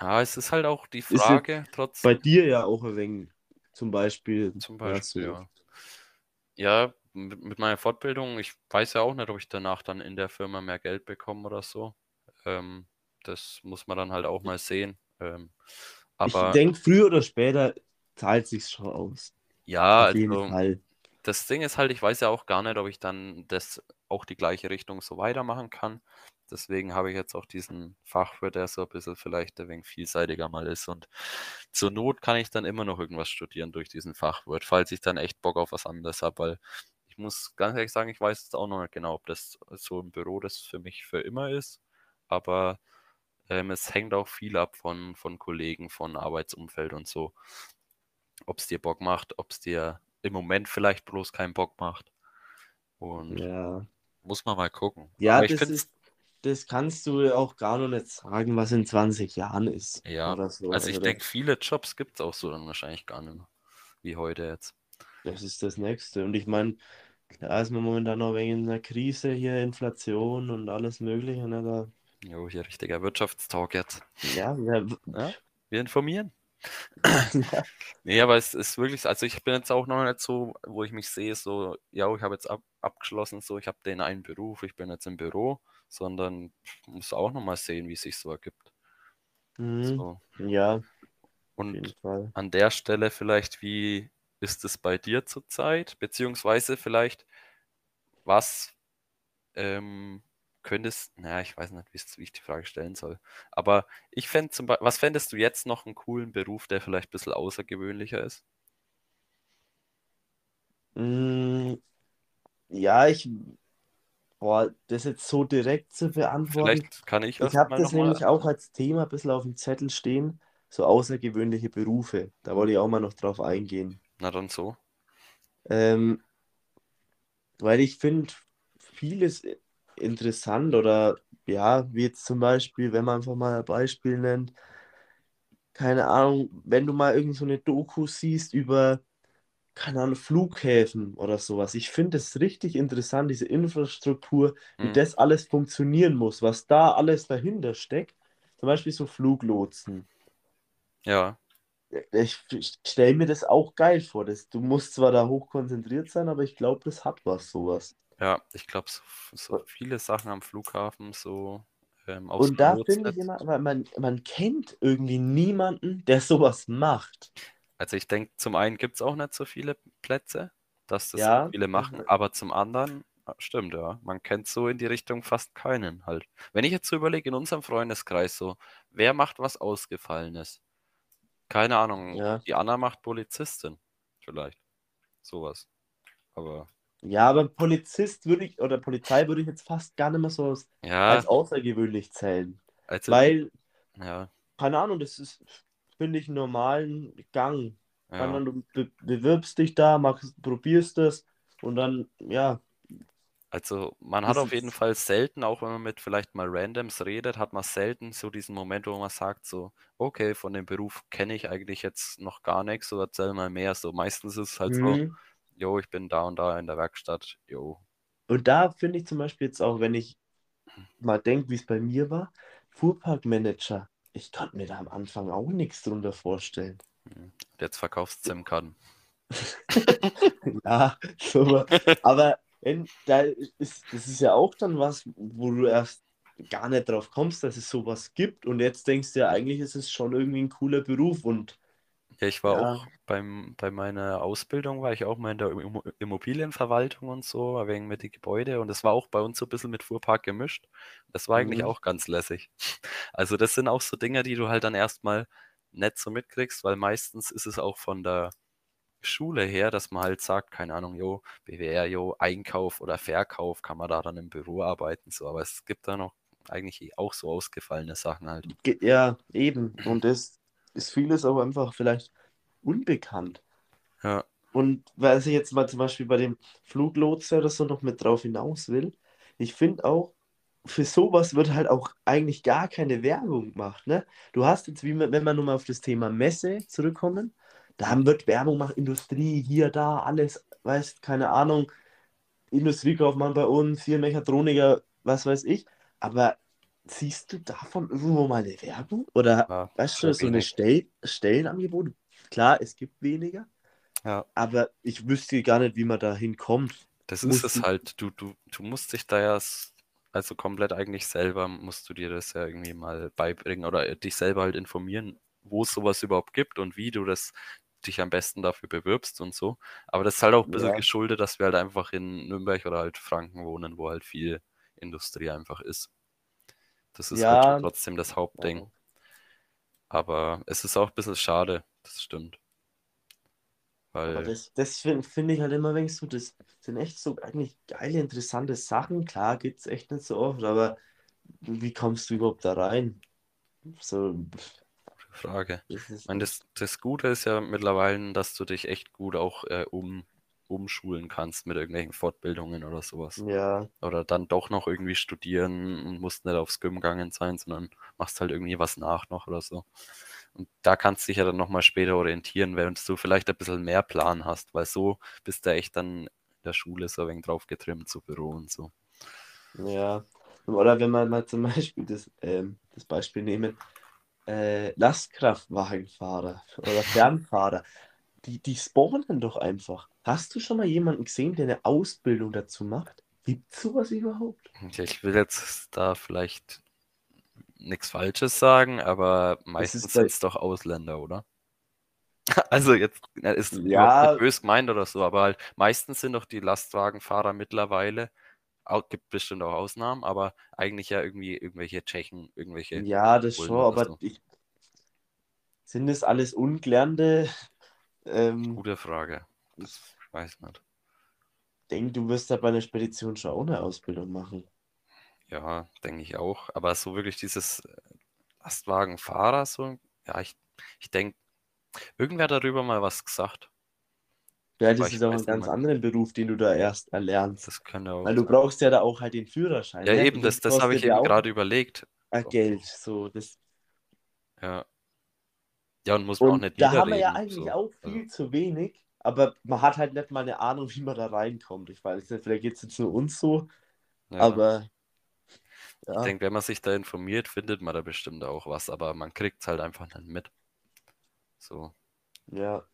[0.00, 3.28] Ja, es ist halt auch die Frage, trotz Bei dir ja auch ein wenig
[3.72, 4.52] zum Beispiel.
[4.58, 5.48] zum ja, Beispiel, ja.
[6.56, 10.16] Ja, mit, mit meiner Fortbildung, ich weiß ja auch nicht, ob ich danach dann in
[10.16, 11.94] der Firma mehr Geld bekomme oder so.
[12.44, 12.86] Ähm,
[13.24, 14.98] das muss man dann halt auch mal sehen.
[15.20, 15.50] Ähm,
[16.24, 17.74] Ich aber denke, früher oder später
[18.14, 19.34] zahlt sich schon aus.
[19.66, 20.48] ja, Auf jeden also.
[20.48, 20.80] Fall.
[21.22, 24.24] Das Ding ist halt, ich weiß ja auch gar nicht, ob ich dann das auch
[24.24, 26.00] die gleiche Richtung so weitermachen kann.
[26.50, 30.48] Deswegen habe ich jetzt auch diesen Fachwirt, der so ein bisschen vielleicht ein wenig vielseitiger
[30.48, 30.88] mal ist.
[30.88, 31.08] Und
[31.72, 35.16] zur Not kann ich dann immer noch irgendwas studieren durch diesen Fachwirt, falls ich dann
[35.16, 36.38] echt Bock auf was anderes habe.
[36.38, 36.58] Weil
[37.08, 40.00] ich muss ganz ehrlich sagen, ich weiß jetzt auch noch nicht genau, ob das so
[40.00, 41.80] im Büro das für mich für immer ist.
[42.28, 42.80] Aber
[43.48, 47.34] ähm, es hängt auch viel ab von, von Kollegen, von Arbeitsumfeld und so.
[48.46, 52.12] Ob es dir Bock macht, ob es dir im Moment vielleicht bloß keinen Bock macht.
[52.98, 53.86] Und Ja,
[54.22, 55.10] muss man mal gucken.
[55.18, 55.90] ja Aber ich finde ist,
[56.42, 60.06] das kannst du auch gar noch nicht sagen, was in 20 Jahren ist.
[60.06, 60.70] Ja, so.
[60.70, 63.48] also ich denke, viele Jobs gibt es auch so dann wahrscheinlich gar nicht mehr,
[64.02, 64.74] wie heute jetzt.
[65.24, 66.24] das ist das Nächste.
[66.24, 66.76] Und ich meine,
[67.28, 71.48] klar ist man momentan noch wegen einer Krise hier, Inflation und alles Mögliche.
[71.48, 71.62] Ne?
[71.62, 71.88] Da,
[72.24, 74.02] Jo, hier richtiger Wirtschaftstalk jetzt.
[74.36, 75.34] ja, ja, Ja,
[75.70, 76.32] wir informieren.
[77.52, 77.62] ja.
[78.04, 80.92] Nee, aber es ist wirklich, also ich bin jetzt auch noch nicht so, wo ich
[80.92, 84.62] mich sehe, so, ja, ich habe jetzt ab, abgeschlossen, so, ich habe den einen Beruf,
[84.62, 86.52] ich bin jetzt im Büro, sondern
[86.86, 88.72] muss auch noch mal sehen, wie es sich so ergibt.
[89.58, 89.98] Mhm.
[89.98, 90.20] So.
[90.38, 90.82] Ja,
[91.56, 91.94] Und
[92.34, 95.98] an der Stelle vielleicht, wie ist es bei dir zurzeit?
[95.98, 97.26] Beziehungsweise vielleicht,
[98.24, 98.72] was
[99.56, 100.22] ähm,
[100.62, 103.20] könntest, naja, ich weiß nicht, wie ich die Frage stellen soll.
[103.52, 107.08] Aber ich fände zum Beispiel, was fändest du jetzt noch einen coolen Beruf, der vielleicht
[107.10, 108.44] ein bisschen außergewöhnlicher ist?
[110.94, 111.76] Mm,
[112.70, 113.28] ja, ich,
[114.38, 116.82] boah, das jetzt so direkt zu beantworten.
[116.82, 119.90] Vielleicht kann ich Ich habe das nämlich auch als Thema ein bisschen auf dem Zettel
[119.90, 122.32] stehen, so außergewöhnliche Berufe.
[122.42, 124.00] Da wollte ich auch mal noch drauf eingehen.
[124.18, 124.76] Na dann so.
[125.68, 126.22] Ähm,
[127.58, 128.32] weil ich finde
[128.78, 129.42] vieles
[129.96, 134.52] interessant oder ja, wie jetzt zum Beispiel, wenn man einfach mal ein Beispiel nennt,
[135.72, 139.00] keine Ahnung, wenn du mal irgend so eine Doku siehst über,
[139.76, 141.74] keine Ahnung, Flughäfen oder sowas.
[141.76, 144.92] Ich finde es richtig interessant, diese Infrastruktur, wie Hm.
[144.92, 148.16] das alles funktionieren muss, was da alles dahinter steckt.
[148.58, 150.08] Zum Beispiel so Fluglotsen.
[151.04, 151.38] Ja,
[152.12, 154.24] Ich, ich stelle mir das auch geil vor.
[154.24, 157.96] Das, du musst zwar da hoch konzentriert sein, aber ich glaube, das hat was, sowas.
[158.20, 159.02] ja, ich glaube, so,
[159.36, 161.64] so viele Sachen am Flughafen, so
[162.06, 167.32] ähm, Und da finde ich immer, weil man, man kennt irgendwie niemanden, der sowas macht.
[167.78, 170.52] Also ich denke, zum einen gibt es auch nicht so viele Plätze,
[170.86, 174.78] dass das Ja, viele machen, aber zum anderen, ah, stimmt, ja, man kennt so in
[174.78, 176.26] die Richtung fast keinen halt.
[176.52, 178.56] Wenn ich jetzt so überlege, in unserem Freundeskreis so,
[178.90, 180.60] wer macht was Ausgefallenes?
[181.48, 182.40] Keine Ahnung, ja.
[182.46, 183.78] die Anna macht Polizistin,
[184.20, 184.58] vielleicht,
[185.22, 185.68] sowas.
[186.34, 186.68] Aber
[187.02, 190.50] Ja, aber Polizist würde ich, oder Polizei würde ich jetzt fast gar nicht mehr so
[190.50, 192.60] als, ja, als außergewöhnlich zählen.
[192.88, 193.50] also, Weil,
[193.98, 195.42] ja, keine Ahnung, das ist,
[195.98, 197.76] finde ich, einen normalen Gang.
[198.10, 201.26] Ja, Ahnung, du be bewirbst dich da, machst, probierst es
[201.62, 202.60] und dann, ja,
[203.56, 207.38] also man hat auf jeden Fall selten, auch wenn man mit vielleicht mal Randoms redet,
[207.38, 211.34] hat man selten so diesen Moment, wo man sagt so, okay, von dem Beruf kenne
[211.34, 213.74] ich eigentlich jetzt noch gar nichts, so erzähl mal mehr.
[213.74, 215.16] So meistens ist es halt so, mhm.
[215.56, 217.80] jo, ich bin da und da in der Werkstatt, jo.
[218.28, 220.18] Und da finde ich zum Beispiel jetzt auch, wenn ich
[220.98, 222.32] mal denke, wie es bei mir war,
[222.70, 226.78] Fuhrparkmanager, ich konnte mir da am Anfang auch nichts drunter vorstellen.
[227.14, 227.32] Hm.
[227.60, 228.74] Jetzt verkaufst du SIM-Karten.
[230.64, 231.64] Ja, so,
[232.02, 236.02] aber wenn, da ist, das ist ja auch dann was, wo du erst
[236.50, 239.74] gar nicht drauf kommst, dass es sowas gibt und jetzt denkst du ja, eigentlich ist
[239.74, 241.58] es schon irgendwie ein cooler Beruf und
[242.20, 245.48] Ja, ich war ja, auch beim, bei meiner Ausbildung, war ich auch mal in der
[245.50, 249.46] Immo- Immobilienverwaltung und so, wegen mit die Gebäude und das war auch bei uns so
[249.46, 250.66] ein bisschen mit Fuhrpark gemischt.
[251.12, 252.50] Das war eigentlich mhm, auch ganz lässig.
[253.12, 255.26] Also das sind auch so Dinge, die du halt dann erstmal
[255.72, 258.30] nicht so mitkriegst, weil meistens ist es auch von der
[259.02, 263.78] Schule her, dass man halt sagt, keine Ahnung, jo, BWR, jo, Einkauf oder Verkauf, kann
[263.78, 266.14] man da dann im Büro arbeiten, so, aber es gibt da noch
[266.48, 268.48] eigentlich auch so ausgefallene Sachen halt.
[268.80, 269.74] ja, eben.
[269.84, 270.40] Und das
[270.76, 272.12] ist vieles auch einfach vielleicht
[272.62, 273.42] unbekannt.
[274.02, 278.02] Ja, Und weil ich jetzt mal zum Beispiel bei dem Fluglotse oder so noch mit
[278.02, 278.96] drauf hinaus will,
[279.38, 280.14] ich finde auch,
[280.66, 284.04] für sowas wird halt auch eigentlich gar keine Werbung gemacht, ne?
[284.32, 287.34] Du hast jetzt, wie wenn wir nur mal auf das Thema Messe zurückkommen,
[287.76, 291.70] da wird Werbung gemacht, Industrie, hier, da, alles, weißt, keine Ahnung,
[292.50, 295.66] Industriekaufmann bei uns, hier Mechatroniker, was weiß ich.
[296.00, 296.38] Aber
[296.86, 299.06] siehst du davon irgendwo mal eine Werbung?
[299.14, 300.42] Oder ja, weißt du, so eine.
[300.42, 301.92] Stell Stellenangebot?
[302.30, 303.46] Klar, es gibt weniger,
[304.04, 304.26] Ja.
[304.34, 306.88] aber ich wüsste gar nicht, wie man da hinkommt.
[307.06, 308.00] Das ist Musst es du, halt.
[308.00, 309.38] Du, du, du musst dich da ja,
[310.12, 314.42] also komplett eigentlich selber, musst du dir das ja irgendwie mal beibringen oder dich selber
[314.42, 317.32] halt informieren, wo es sowas überhaupt gibt und wie du das
[317.86, 319.58] dich am besten dafür bewirbst und so.
[319.86, 322.64] Aber das ist halt auch ein bisschen ja, geschuldet, dass wir halt einfach in Nürnberg
[322.66, 324.40] oder halt Franken wohnen, wo halt viel
[324.76, 325.90] Industrie einfach ist.
[326.96, 328.72] Das ist halt ja, trotzdem das Hauptding.
[329.88, 332.38] Aber es ist auch ein bisschen schade, das stimmt.
[334.08, 337.16] Aber Weil, das, das finde find ich halt immer wenig so, das sind echt so
[337.22, 339.04] eigentlich geile, interessante Sachen.
[339.04, 340.76] Klar, gibt es echt nicht so oft, aber
[341.40, 343.00] wie kommst du überhaupt da rein?
[343.80, 344.26] So,
[345.10, 345.62] Frage.
[345.68, 349.42] das Ich meine, das, das Gute ist ja mittlerweile, dass du dich echt gut auch
[349.44, 349.64] äh,
[350.48, 353.24] umschulen kannst mit irgendwelchen Fortbildungen oder sowas.
[353.26, 357.70] Ja, Oder dann doch noch irgendwie studieren und musst nicht aufs Gym gegangen sein, sondern
[357.98, 359.64] machst halt irgendwie was nach noch oder so.
[360.34, 363.64] Und da kannst du dich ja dann nochmal später orientieren, während du vielleicht ein bisschen
[363.64, 366.08] mehr Plan hast, weil so bist du echt dann in
[366.44, 368.72] der Schule so ein wenig drauf getrimmt, so Büro und so.
[369.54, 370.04] ja.
[370.46, 373.56] Oder wenn wir mal zum Beispiel das, ähm, das Beispiel nehmen,
[374.28, 377.64] äh, Lastkraftwagenfahrer oder Fernfahrer,
[378.26, 379.88] die, die spawnen doch einfach.
[380.06, 383.04] Hast du schon mal jemanden gesehen, der eine Ausbildung dazu macht?
[383.24, 384.50] Gibt es sowas überhaupt?
[384.78, 386.60] Ich will jetzt da vielleicht
[387.58, 391.24] nichts Falsches sagen, aber meistens ist sind es doch Ausländer, oder?
[392.50, 393.86] Also jetzt ist Ja.
[394.00, 398.10] nicht böse gemeint oder so, aber halt meistens sind doch die Lastwagenfahrer mittlerweile,
[398.64, 403.56] au- gibt bestimmt auch Ausnahmen, aber eigentlich ja irgendwie irgendwelche Tschechen, irgendwelche Ja, das Polen
[403.56, 403.98] schon, aber so.
[403.98, 404.22] ich,
[405.64, 407.28] sind das alles Ungelernte?
[408.06, 409.24] Ähm, Gute Frage.
[409.56, 410.62] Das ich weiß nicht.
[411.70, 414.48] denk, du wirst da bei einer Spedition schon auch eine Ausbildung machen.
[415.28, 416.50] Ja, denke ich auch.
[416.54, 417.76] Aber so wirklich dieses äh,
[418.42, 420.36] Lastwagenfahrer, so, ja, ich,
[420.78, 421.16] ich denke,
[421.98, 423.50] irgendwer hat darüber mal was gesagt.
[424.58, 427.46] Vielleicht Aber ist auch ein ganz anderen Beruf, den du da erst erlernst.
[427.46, 429.86] Das könnte auch Weil du brauchst ja da auch halt den Führerschein.
[429.86, 430.06] Ja, ne?
[430.06, 431.86] eben, das, das habe ich ja eben auch gerade überlegt.
[432.10, 432.64] äh, Geld.
[432.64, 433.38] So, das,
[434.40, 434.64] Ja.
[435.86, 437.50] Ja, und muss man auch und nicht da haben wir ja eigentlich so.
[437.50, 440.96] auch Also, viel zu wenig, aber man hat halt nicht mal eine Ahnung, wie man
[440.96, 441.70] da reinkommt.
[441.70, 443.48] Ich weiß nicht, vielleicht geht es jetzt nur uns so,
[444.10, 444.30] ja.
[444.30, 444.70] aber
[445.90, 448.94] Ich ja, denke, wenn man sich da informiert, findet man da bestimmt auch was, aber
[448.94, 450.30] man kriegt es halt einfach nicht mit.
[451.38, 451.74] So.
[452.32, 452.66] ja.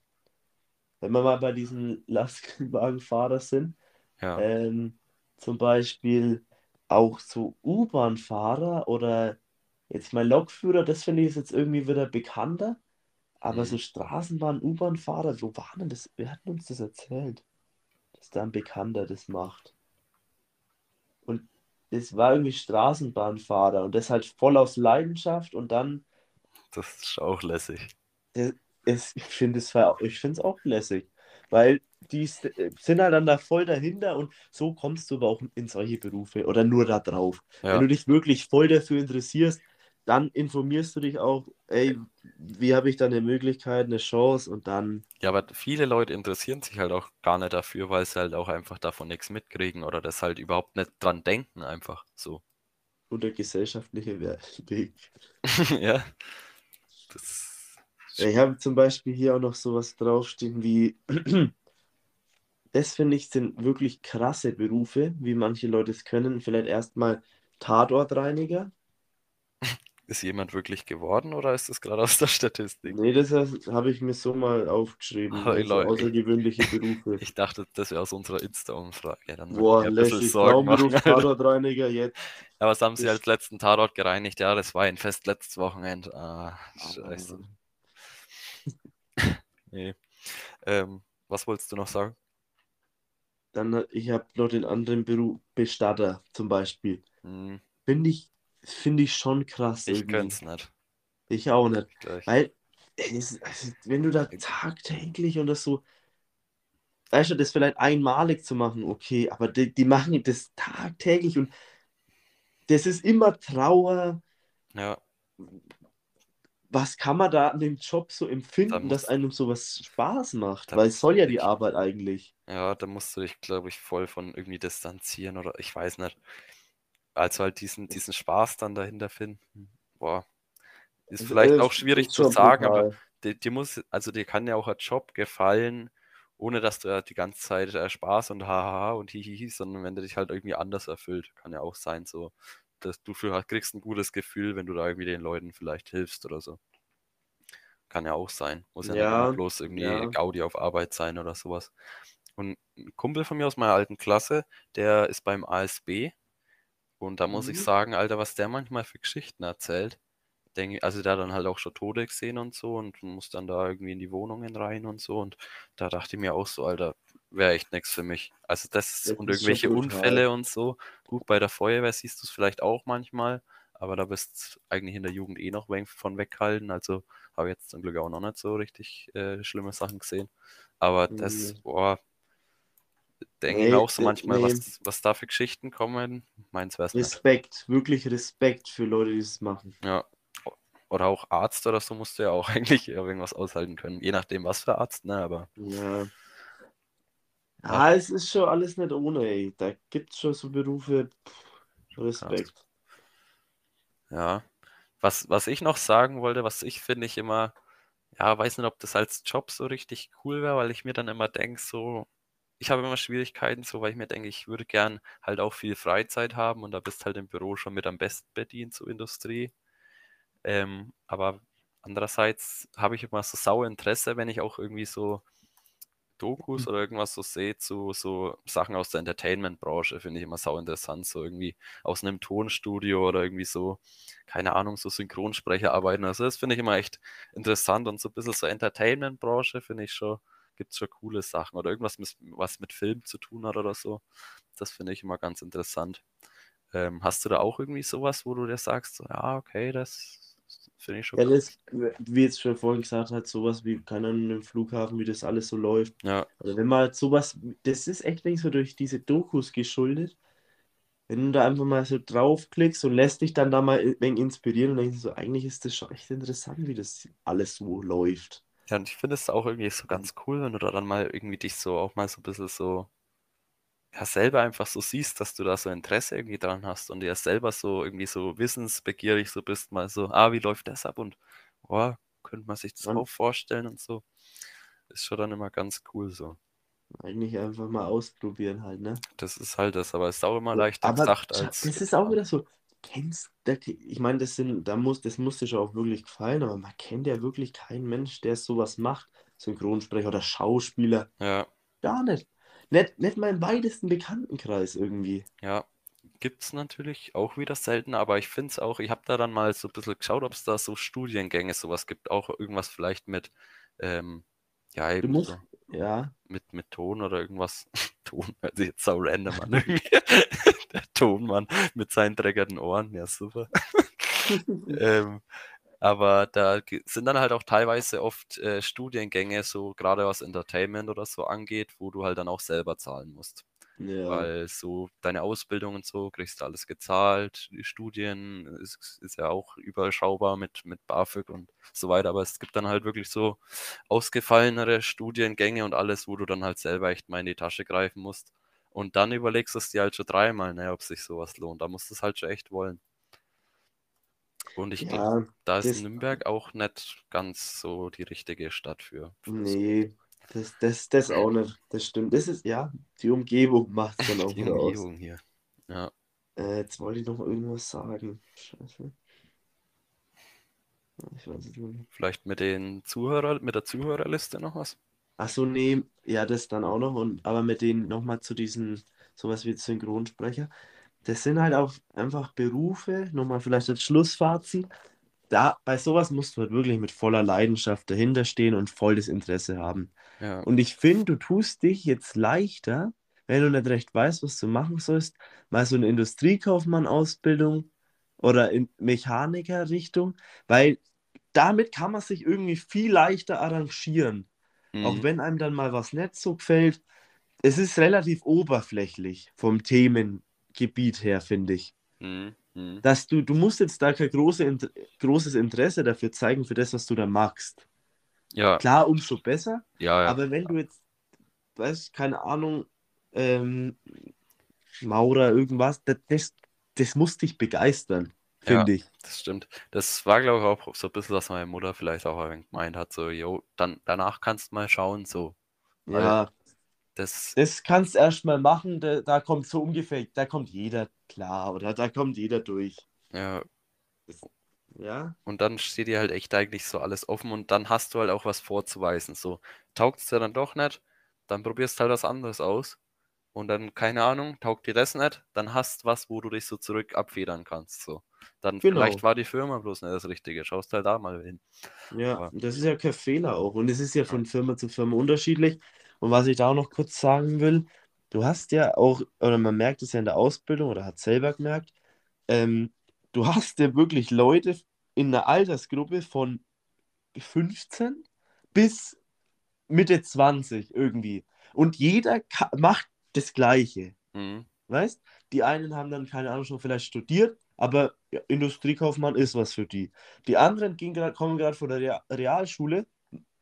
[1.00, 3.76] Wenn wir mal bei diesen Lastwagenfahrer sind,
[4.20, 4.44] Ja.
[4.44, 4.98] ähm,
[5.38, 6.46] zum Beispiel
[6.88, 9.38] auch so U-Bahn-Fahrer oder
[9.88, 12.78] jetzt mal Lokführer, das finde ich ist jetzt irgendwie wieder bekannter.
[13.42, 13.66] Aber Mhm.
[13.66, 16.10] so Straßenbahn, U-Bahn-Fahrer, wo war denn das?
[16.16, 17.44] Wer hat uns das erzählt?
[18.14, 19.74] Dass da ein Bekannter das macht.
[21.26, 21.48] Und
[21.90, 26.04] es war irgendwie Straßenbahnfahrer und das halt voll aus Leidenschaft und dann,
[26.72, 27.96] Das ist auch lässig.
[28.34, 28.52] das,
[28.84, 29.74] es, ich finde es
[30.40, 31.08] auch lässig,
[31.50, 31.80] weil
[32.10, 32.40] die s-
[32.80, 36.46] sind halt dann da voll dahinter und so kommst du aber auch in solche Berufe
[36.46, 37.40] oder nur da drauf.
[37.62, 37.70] Ja.
[37.70, 39.62] Wenn du dich wirklich voll dafür interessierst,
[40.04, 41.98] dann informierst du dich auch, ey,
[42.38, 46.60] wie habe ich da eine Möglichkeit, eine Chance und dann, Ja, aber viele Leute interessieren
[46.60, 50.02] sich halt auch gar nicht dafür, weil sie halt auch einfach davon nichts mitkriegen oder
[50.02, 52.42] das halt überhaupt nicht dran denken, einfach so.
[53.10, 54.38] und der gesellschaftliche We-
[54.68, 55.12] Weg.
[55.80, 56.04] Ja.
[57.12, 57.76] Das
[58.18, 60.98] Ja, Ich habe zum Beispiel hier auch noch sowas draufstehen wie,
[62.72, 66.40] das finde ich sind wirklich krasse Berufe, wie manche Leute es können.
[66.40, 67.22] Vielleicht erstmal
[67.60, 68.72] Tatortreiniger.
[70.06, 72.96] ist jemand wirklich geworden oder ist das gerade aus der Statistik?
[72.96, 75.44] Nee, das habe ich mir so mal aufgeschrieben.
[75.44, 75.88] Hey, Also Leute.
[75.88, 77.18] außergewöhnliche Berufe.
[77.22, 79.36] Ich dachte, das wäre aus unserer Insta-Umfrage.
[79.36, 80.32] Dann würde Boah, lässig.
[80.40, 81.00] Traumberuf.
[81.02, 82.16] Tatortreiniger jetzt.
[82.60, 84.40] Ja, was haben sie als letzten Tatort gereinigt?
[84.40, 86.14] Ja, das war ein Fest letztes Wochenende.
[86.14, 87.38] Ah, scheiße.
[89.70, 89.94] Nee.
[90.66, 92.16] Ähm, was wolltest du noch sagen?
[93.52, 97.02] Dann, ich habe noch den anderen Beruf, Bestatter zum Beispiel.
[97.24, 98.31] Hm, Finde ich,
[98.64, 100.12] finde ich schon krass ich irgendwie.
[100.12, 100.72] könnte es nicht.
[101.28, 101.88] Ich auch nicht.
[102.00, 102.26] Gleich.
[102.26, 102.54] Weil,
[102.98, 103.38] also,
[103.84, 105.82] wenn du da tagtäglich und das so,
[107.10, 111.52] weißt du, das vielleicht einmalig zu machen, okay, aber die, die machen das tagtäglich und
[112.68, 114.20] das ist immer Trauer.
[114.74, 114.98] Ja,
[116.70, 118.26] Was kann man da an dem Job so
[118.68, 120.74] Da empfinden, dass einem sowas Spaß macht?
[120.74, 122.34] Weil es soll ja die Arbeit eigentlich.
[122.48, 126.16] ja, da musst du dich, glaube ich, voll von irgendwie distanzieren oder ich weiß nicht.
[127.14, 129.70] Also halt diesen, diesen Spaß dann dahinter finden.
[129.98, 130.26] Boah.
[131.08, 132.98] Ist Also, vielleicht äh, auch schwierig zu sagen, aber brutal.
[133.24, 135.90] dir, dir muss, also dir kann ja auch ein Job gefallen,
[136.38, 139.94] ohne dass du ja die ganze Zeit äh, Spaß und hahaha und hihihi, sondern wenn
[139.96, 142.32] der dich halt irgendwie anders erfüllt, kann ja auch sein, so,
[142.80, 146.24] dass du für, kriegst ein gutes Gefühl, wenn du da irgendwie den Leuten vielleicht hilfst
[146.26, 146.58] oder so.
[147.88, 148.64] Kann ja auch sein.
[148.74, 150.10] Muss ja, nicht Ja, immer bloß irgendwie ja.
[150.10, 151.72] Gaudi auf Arbeit sein oder sowas.
[152.36, 154.44] Und ein Kumpel von mir aus meiner alten Klasse,
[154.76, 156.12] der ist beim ASB
[157.06, 157.60] und da muss ich Mhm.
[157.60, 159.98] sagen, Alter, was der manchmal für Geschichten erzählt.
[160.56, 163.46] Denke, also der hat dann halt auch schon Tode gesehen und so und muss dann
[163.46, 165.18] da irgendwie in die Wohnungen rein und so.
[165.20, 165.36] Und
[165.76, 166.94] da dachte ich mir auch so, Alter,
[167.30, 168.32] wäre echt nichts für mich.
[168.42, 169.70] Also das Das und irgendwelche brutal.
[169.70, 170.76] Unfälle und so.
[171.06, 173.42] Gut, bei der Feuerwehr siehst du es vielleicht auch manchmal,
[173.74, 176.70] aber da bist du eigentlich in der Jugend eh noch von weghalten.
[176.70, 177.04] Also
[177.36, 180.28] habe ich jetzt zum Glück auch noch nicht so richtig äh, schlimme Sachen gesehen.
[180.78, 181.62] Aber das, Nee.
[181.62, 181.98] boah,
[183.42, 184.42] denke ich Nee, auch so manchmal, nee.
[184.42, 186.26] was, was da für Geschichten kommen.
[186.52, 187.22] Meins wäre es nicht.
[187.22, 189.76] Respekt, wirklich Respekt für Leute, die es machen.
[189.84, 190.04] Ja.
[190.88, 194.00] Oder auch Arzt oder so musst du ja auch eigentlich irgendwas aushalten können.
[194.00, 195.18] Je nachdem, was für Arzt, ne?
[195.18, 196.06] Aber Ja.
[197.64, 199.54] Ja, es ist schon alles nicht ohne, ey.
[199.56, 202.66] Da gibt es schon so Berufe, pff, Respekt.
[204.10, 204.42] Ja.
[205.00, 207.54] Was, was ich noch sagen wollte, was ich finde ich immer,
[208.18, 211.08] ja, weiß nicht, ob das als Job so richtig cool wäre, weil ich mir dann
[211.08, 212.08] immer denke, so,
[212.62, 215.74] ich habe immer Schwierigkeiten, so, weil ich mir denke, ich würde gern halt auch viel
[215.74, 219.52] Freizeit haben und da bist halt im Büro schon mit am besten bedient, so Industrie.
[220.44, 221.40] Ähm, aber
[221.82, 225.22] andererseits habe ich immer so sauer Interesse, wenn ich auch irgendwie so
[226.18, 230.58] Dokus oder irgendwas so sehe zu so Sachen aus der Entertainment-Branche, finde ich immer sau
[230.58, 231.06] interessant.
[231.06, 233.80] So irgendwie aus einem Tonstudio oder irgendwie so,
[234.26, 236.04] keine Ahnung, so Synchronsprecher arbeiten.
[236.04, 237.00] Also das finde ich immer echt
[237.34, 240.18] interessant und so ein bisschen so Entertainment-Branche finde ich schon,
[240.56, 241.56] gibt es schon coole Sachen.
[241.58, 244.00] Oder irgendwas, mit, was mit Film zu tun hat oder so.
[244.58, 246.02] Das finde ich immer ganz interessant.
[246.74, 250.20] Ähm, hast du da auch irgendwie sowas, wo du dir sagst, so, ja, okay, das
[250.78, 254.30] Finde ich schon Ja, das, wie jetzt schon vorhin gesagt hat, sowas wie, keine Ahnung,
[254.30, 255.94] im Flughafen, wie das alles so läuft.
[256.02, 260.16] Ja, Also wenn man halt sowas, das ist echt nicht so durch diese Dokus geschuldet.
[261.08, 264.20] Wenn du da einfach mal so draufklickst und lässt dich dann da mal ein wenig
[264.20, 268.44] inspirieren und denkst so, eigentlich ist das schon echt interessant, wie das alles so läuft.
[268.68, 271.08] Ja, und ich finde es auch irgendwie so ganz cool, wenn du da dann mal
[271.12, 272.88] irgendwie dich so auch mal so ein bisschen so,
[273.94, 277.14] ja, selber einfach so siehst, dass du da so Interesse irgendwie dran hast und dir
[277.14, 281.16] selber so irgendwie so wissensbegierig so bist, mal so, ah, wie läuft das ab und,
[281.68, 281.92] oh,
[282.22, 284.02] könnte man sich das Und auch vorstellen und so.
[284.88, 286.36] Ist schon dann immer ganz cool so.
[287.02, 288.94] eigentlich einfach mal ausprobieren halt, ne?
[289.16, 291.94] Das ist halt das, aber es ist auch immer leichter Aber gesagt als das ist
[291.94, 292.46] auch wieder so,
[292.82, 296.56] kennst, ich meine, das sind, da muss, das muss dir schon auch wirklich gefallen, aber
[296.56, 299.08] man kennt ja wirklich keinen Mensch, der sowas macht.
[299.38, 301.10] Synchronsprecher oder Schauspieler.
[301.20, 301.46] Ja,
[301.82, 302.28] Gar nicht.
[302.70, 305.24] Nicht, nicht mal im weitesten Bekanntenkreis irgendwie.
[305.42, 305.64] ja,
[306.20, 309.52] gibt's natürlich auch wieder selten, aber ich finde es auch, ich habe da dann mal
[309.54, 313.32] so ein bisschen geschaut, ob es da so Studiengänge sowas gibt, auch irgendwas vielleicht mit,
[313.80, 314.24] ähm,
[314.74, 315.76] ja, eben musst, so.
[315.76, 317.66] ja, mit, mit Ton oder irgendwas.
[318.04, 319.50] Ton hört sich jetzt so random an.
[321.02, 323.48] Tonmann mit seinen dreckigen Ohren, ja super.
[324.78, 325.22] Ähm,
[325.80, 331.06] aber da sind dann halt auch teilweise oft äh, Studiengänge, so gerade was Entertainment oder
[331.06, 333.44] so angeht, wo du halt dann auch selber zahlen musst.
[333.78, 337.48] ja, Weil so deine Ausbildung und so kriegst du alles gezahlt.
[337.52, 342.10] Die Studien ist, ist ja auch überschaubar mit, mit BAföG und so weiter.
[342.10, 343.38] Aber es gibt dann halt wirklich so
[343.88, 348.02] ausgefallenere Studiengänge und alles, wo du dann halt selber echt mal in die Tasche greifen
[348.02, 348.32] musst.
[348.72, 351.62] Und dann überlegst du es dir halt schon dreimal, ne, ob sich sowas lohnt.
[351.62, 352.80] Da musst du es halt schon echt wollen.
[354.54, 359.14] Und ich glaube, ja, da ist Nürnberg auch nicht ganz so die richtige Stadt für,
[359.26, 359.94] nee,
[360.32, 361.60] das, das, das auch nicht.
[361.70, 362.12] Das stimmt.
[362.14, 364.86] Das ist, ja, die Umgebung macht es dann auch Die wieder aus.
[364.86, 365.18] Umgebung hier.
[365.68, 365.90] Ja,
[366.36, 368.20] Äh, jetzt wollte ich noch irgendwas sagen.
[368.34, 368.92] Scheiße.
[371.16, 371.86] Ich weiß es nicht.
[371.90, 374.76] vielleicht mit den Zuhörer, mit der Zuhörerliste noch was?
[375.22, 376.94] Ach so, nee, ja, das dann auch noch.
[376.94, 378.82] Und, aber mit denen nochmal zu diesen,
[379.14, 380.48] sowas wie Synchronsprecher.
[381.04, 384.68] Das sind halt auch einfach Berufe, nochmal vielleicht als Schlussfazit.
[385.28, 389.08] Da, bei sowas musst du halt wirklich mit voller Leidenschaft dahinter stehen und voll das
[389.08, 389.92] Interesse haben.
[390.20, 392.92] Ja, Und ich finde, du tust dich jetzt leichter,
[393.28, 395.16] wenn du nicht recht weißt, was du machen sollst,
[395.50, 397.70] mal so eine Industriekaufmann-Ausbildung
[398.18, 400.16] oder in Mechaniker-Richtung,
[400.48, 400.78] weil
[401.32, 404.28] damit kann man sich irgendwie viel leichter arrangieren.
[404.74, 405.02] Auch mhm.
[405.02, 406.82] wenn einem dann mal was nicht so gefällt.
[407.42, 411.74] Es ist relativ oberflächlich vom Themengebiet her, finde ich.
[411.98, 412.34] Mhm.
[412.54, 412.80] Mhm.
[412.82, 414.58] Dass du, du musst jetzt da kein große,
[414.98, 417.66] großes Interesse dafür zeigen, für das, was du da magst.
[418.32, 419.62] Ja, Klar, umso besser.
[419.78, 420.08] ja, ja.
[420.08, 420.82] Aber wenn du jetzt,
[421.56, 422.64] weißt, keine Ahnung,
[423.12, 423.76] ähm,
[424.80, 426.34] Maurer, irgendwas, das, das,
[426.76, 428.12] das muss dich begeistern,
[428.44, 428.84] Ja, finde ich.
[429.02, 429.48] das stimmt.
[429.70, 432.92] Das war, glaube ich, auch so ein bisschen, was meine Mutter vielleicht auch gemeint hat,
[432.92, 435.34] so, jo, dann danach kannst du mal schauen, so,
[435.86, 436.32] Ja,
[436.94, 441.52] das, das kannst du erstmal machen, da, da kommt so ungefähr, da kommt jeder klar
[441.54, 442.88] oder da kommt jeder durch.
[443.12, 443.42] ja,
[444.06, 444.28] Das,
[444.78, 448.00] ja, und dann steht dir halt echt eigentlich so alles offen und dann hast du
[448.00, 449.40] halt auch was vorzuweisen, so,
[449.74, 450.82] taugt es dir dann doch nicht,
[451.28, 452.78] dann probierst halt was anderes aus
[453.34, 456.56] und dann, keine Ahnung, taugt dir das nicht, dann hast was, wo du dich so
[456.58, 458.02] zurück abfedern kannst, so.
[458.40, 459.02] Dann vielleicht genau.
[459.02, 461.40] war die Firma bloß nicht das Richtige, schaust halt da mal hin.
[461.96, 463.54] Ja, Aber, das ist ja kein Fehler auch.
[463.54, 465.60] Und es ist ja von Firma zu Firma unterschiedlich.
[466.00, 467.66] Und was ich da auch noch kurz sagen will,
[468.10, 471.32] du hast ja auch, oder man merkt es ja in der Ausbildung oder hat selber
[471.32, 471.72] gemerkt,
[472.28, 472.72] ähm,
[473.12, 474.56] du hast ja wirklich Leute
[474.94, 476.44] in einer Altersgruppe von
[477.16, 478.02] 15
[478.52, 478.96] bis
[479.68, 481.24] Mitte 20 irgendwie.
[481.54, 482.20] Und jeder
[482.56, 483.94] macht das Gleiche.
[484.12, 484.46] mhm.
[484.68, 485.02] Weißt?
[485.32, 487.94] Die einen haben dann, keine Ahnung, schon vielleicht studiert, aber
[488.28, 489.90] Industriekaufmann ist was für die.
[490.26, 492.86] Die anderen gehen grad, kommen gerade von der Rea- Realschule,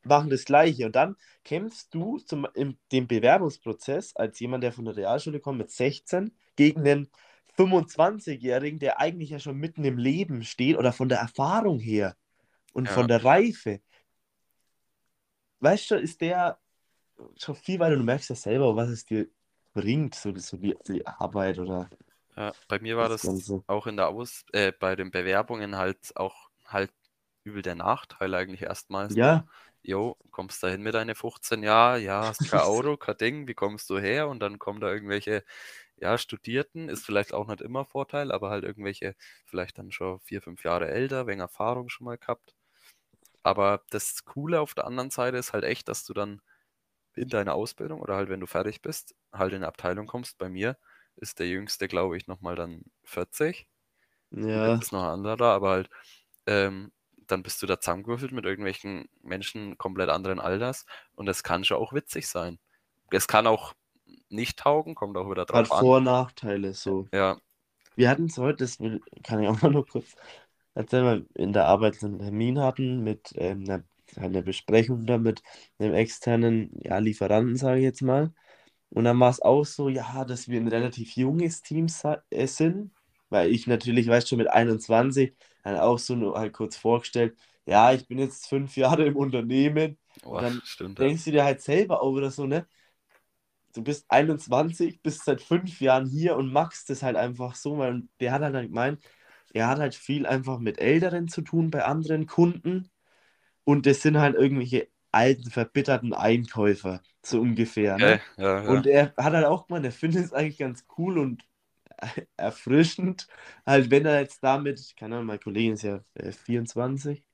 [0.04, 0.86] machen das Gleiche.
[0.86, 5.58] Und dann kämpfst du zum, im dem Bewerbungsprozess als jemand, der von der Realschule kommt
[5.58, 7.08] mit 16, gegen den
[7.56, 12.16] 25-Jährigen, der eigentlich ja schon mitten im Leben steht oder von der Erfahrung her
[12.72, 12.94] und Ja.
[12.94, 13.80] von der Reife.
[15.61, 16.58] Weißt du, ist der
[17.36, 19.28] schon viel weiter, du merkst ja selber, was es dir
[19.72, 21.90] bringt, so, so die, die Arbeit oder
[22.37, 26.16] Ja, bei mir war das das auch in der Aus, äh, bei den Bewerbungen halt
[26.16, 26.93] auch halt
[27.45, 29.11] übel der Nachteil eigentlich erstmal.
[29.11, 29.45] so, Ja,
[29.83, 33.55] Jo, kommst da hin mit deinen 15 Jahren, ja, hast kein Auto, kein Ding, wie
[33.55, 34.28] kommst du her?
[34.28, 35.43] Und dann kommen da irgendwelche,
[35.97, 39.16] ja, Studierten, ist vielleicht auch nicht immer Vorteil, aber halt irgendwelche,
[39.47, 42.55] vielleicht dann schon vier, fünf Jahre älter, wegen Erfahrung schon mal gehabt.
[43.43, 46.43] Aber das Coole auf der anderen Seite ist halt echt, dass du dann
[47.14, 50.39] in deiner Ausbildung oder halt, wenn du fertig bist, halt in eine Abteilung kommst.
[50.39, 50.78] Bei mir
[51.20, 53.68] ist der Jüngste, glaube ich, nochmal dann 40.
[54.48, 55.90] Gut, ja, jetzt ist noch ein anderer, aber halt,
[56.46, 56.92] ähm,
[57.28, 61.78] dann bist du da zusammengewürfelt mit irgendwelchen Menschen komplett anderen Alters und das kann schon
[61.78, 62.58] auch witzig sein.
[63.10, 63.74] Es kann auch
[64.30, 65.78] nicht taugen, kommt auch wieder hat drauf an.
[65.78, 67.08] Vor- und Nachteile so.
[67.12, 67.40] Ja,
[67.96, 70.14] Wir hatten es heute, das will, kann ich auch mal nur kurz
[70.74, 73.84] erzählen, weil wir in der Arbeit einen Termin hatten mit ähm, einer,
[74.16, 75.42] einer Besprechung da mit
[75.78, 78.32] einem externen ja, Lieferanten, sage ich jetzt mal.
[78.91, 81.86] Und dann war es auch so, ja, dass wir ein relativ junges Team
[82.30, 82.93] äh, sind,
[83.28, 87.36] weil ich natürlich, weißt schon, mit 21 dann auch so nur halt kurz vorgestellt,
[87.66, 89.99] ja, ich bin jetzt fünf Jahre im Unternehmen.
[90.24, 90.99] oh, Und dann stimmt.
[90.99, 92.66] Denkst du dir halt selber auch wieder so, ne?
[93.74, 98.03] Du bist 21, bist seit fünf Jahren hier und machst das halt einfach so, weil
[98.18, 99.01] der hat halt gemeint,
[99.53, 102.91] er hat halt viel einfach mit Älteren zu tun bei anderen Kunden
[103.64, 108.18] und das sind halt irgendwelche alten, verbitterten Einkäufer, so ungefähr, ne?
[108.18, 108.84] Okay, ja, ja.
[108.84, 111.44] Und er hat halt auch gemeint, er findet es eigentlich ganz cool und
[112.36, 113.28] erfrischend,
[113.66, 117.24] halt wenn er jetzt damit, keine Ahnung, mein Kollege ist ja äh, 24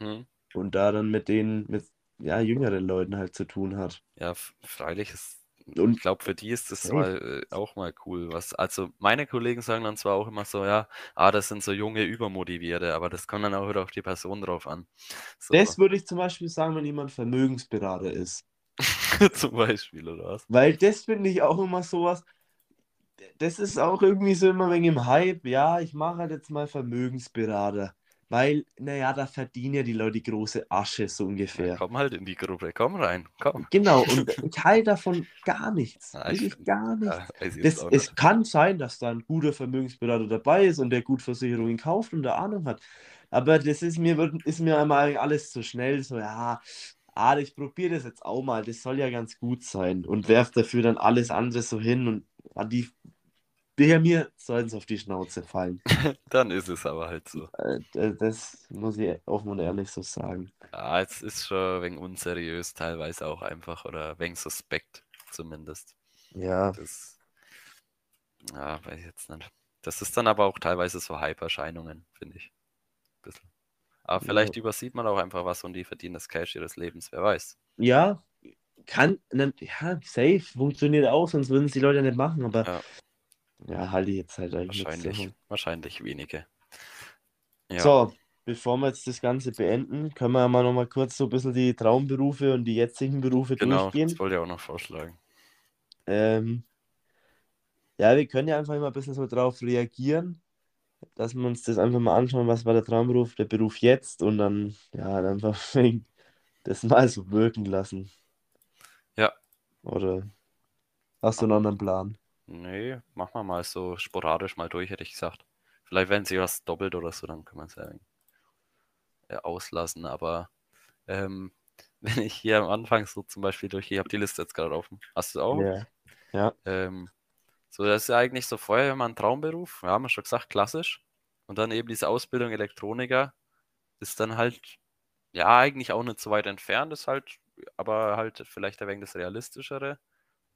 [0.00, 0.22] Hm.
[0.54, 1.86] und da dann mit denen, mit
[2.18, 4.02] ja, jüngeren Leuten halt zu tun hat.
[4.16, 5.38] Ja, freilich ist,
[5.78, 8.32] Und ich glaube, für die ist das mal, äh, auch mal cool.
[8.32, 11.72] Was, also meine Kollegen sagen dann zwar auch immer so, ja, ah, das sind so
[11.72, 14.86] junge Übermotivierte, aber das kommt dann auch wieder auf die Person drauf an.
[15.38, 18.46] So, Das würde ich zum Beispiel sagen, wenn jemand Vermögensberater ist.
[19.34, 20.48] zum Beispiel, oder was?
[20.48, 22.22] Weil das finde ich auch immer sowas.
[23.38, 25.44] Das ist auch irgendwie so immer wegen im Hype.
[25.46, 27.94] Ja, ich mache halt jetzt mal Vermögensberater.
[28.28, 31.74] Weil, naja, da verdienen ja die Leute die große Asche, so Ja, ungefähr.
[31.74, 33.66] komm halt in die Gruppe, komm rein, komm.
[33.70, 36.14] Genau, und ich halte davon gar nichts.
[36.14, 37.22] Ja, ich Wirklich gar nichts.
[37.40, 41.22] Ja, Das, es kann sein, dass da ein guter Vermögensberater dabei ist und der gut
[41.22, 42.80] Versicherungen kauft und der Ahnung hat.
[43.30, 46.02] Aber das ist mir, wird- ist mir einmal alles zu schnell.
[46.02, 46.60] So, ja,
[47.18, 48.64] ah, ich probiere das jetzt auch mal.
[48.64, 50.06] Das soll ja ganz gut sein.
[50.06, 52.88] Und werf dafür dann alles andere so hin und ah, die,
[53.78, 55.82] der mir sollen es auf die Schnauze fallen.
[56.30, 57.48] Dann ist es aber halt so.
[57.58, 57.80] Äh,
[58.18, 60.52] Das muss ich offen und ehrlich so sagen.
[60.72, 65.94] Ja, es ist schon wenig unseriös, teilweise auch einfach oder wenig suspekt zumindest.
[66.34, 67.18] Ja, Das,
[68.52, 69.50] ja, weiß ich jetzt nicht.
[69.82, 72.52] Das ist dann aber auch teilweise so Hype-Erscheinungen, finde ich.
[73.22, 73.50] Bisschen.
[74.08, 77.22] Aber vielleicht übersieht man auch einfach was und die verdienen das Cash ihres Lebens, wer
[77.22, 77.56] weiß.
[77.76, 78.22] ja,
[78.86, 82.44] kann, ne, ja, safe, funktioniert auch, sonst würden es die Leute nicht machen.
[82.44, 82.82] Aber Ja.
[83.68, 86.46] ja, halte ich jetzt halt eigentlich Wahrscheinlich, wahrscheinlich wenige.
[87.70, 88.12] Ja, So,
[88.44, 91.30] bevor wir jetzt das Ganze beenden, können wir ja mal noch mal kurz so ein
[91.30, 94.08] bisschen die Traumberufe und die jetzigen Berufe genau, durchgehen.
[94.10, 95.18] das wollte ich auch noch vorschlagen.
[96.06, 96.64] Ähm,
[97.98, 100.40] ja, wir können ja einfach immer ein bisschen so drauf reagieren,
[101.14, 104.38] dass wir uns das einfach mal anschauen, was war der Traumberuf, der Beruf jetzt und
[104.38, 105.58] dann, ja, dann einfach
[106.64, 108.10] das mal so wirken lassen.
[109.16, 109.32] Ja.
[109.82, 110.28] Oder
[111.22, 112.18] hast du einen anderen Plan?
[112.46, 115.44] Nee, machen wir mal so sporadisch mal durch, hätte ich gesagt.
[115.84, 117.90] Vielleicht wenn sich was doppelt oder so, dann können wir es ja
[119.28, 120.04] äh, auslassen.
[120.06, 120.50] Aber
[121.06, 121.52] ähm,
[122.00, 124.74] wenn ich hier am Anfang so zum Beispiel durch, ich habe die Liste jetzt gerade
[124.74, 125.00] offen.
[125.14, 125.60] Hast du auch?
[126.32, 126.54] Ja.
[126.64, 127.08] Ähm,
[127.70, 128.56] so, das ist ja eigentlich so
[129.02, 129.80] ein Traumberuf.
[129.82, 131.04] Ja, haben wir schon gesagt, klassisch.
[131.46, 133.32] Und dann eben diese Ausbildung Elektroniker
[134.00, 134.60] ist dann halt,
[135.32, 137.38] ja, eigentlich auch nicht so weit entfernt, ist halt,
[137.76, 139.98] aber halt vielleicht ein wenig das Realistischere.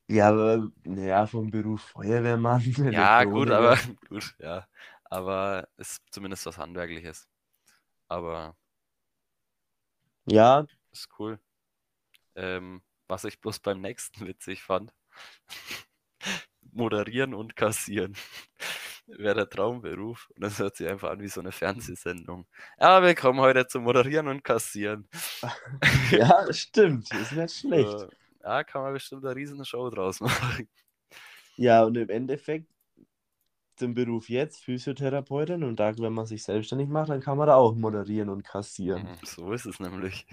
[0.09, 2.61] Ja, aber ja, vom Beruf Feuerwehrmann.
[2.93, 3.77] Ja, gut, aber
[4.09, 4.67] gut, ja.
[5.05, 7.29] Aber ist zumindest was Handwerkliches.
[8.09, 8.57] Aber
[10.27, 11.39] Ja, ist cool.
[12.35, 14.93] Ähm, was ich bloß beim nächsten witzig fand,
[16.73, 18.17] moderieren und kassieren.
[19.07, 20.31] Wäre der Traumberuf.
[20.35, 22.47] Und das hört sich einfach an wie so eine Fernsehsendung.
[22.79, 25.09] Ja, wir kommen heute zum Moderieren und Kassieren.
[26.11, 27.13] ja, stimmt.
[27.13, 28.07] Ist nicht schlecht.
[28.43, 30.69] Ja, kann man bestimmt eine riesen Show draus machen.
[31.57, 32.69] Ja, und im Endeffekt,
[33.77, 37.57] zum Beruf jetzt Physiotherapeutin und da, wenn man sich selbstständig macht, dann kann man da
[37.57, 39.03] auch moderieren und kassieren.
[39.03, 40.27] Mhm, So ist es nämlich.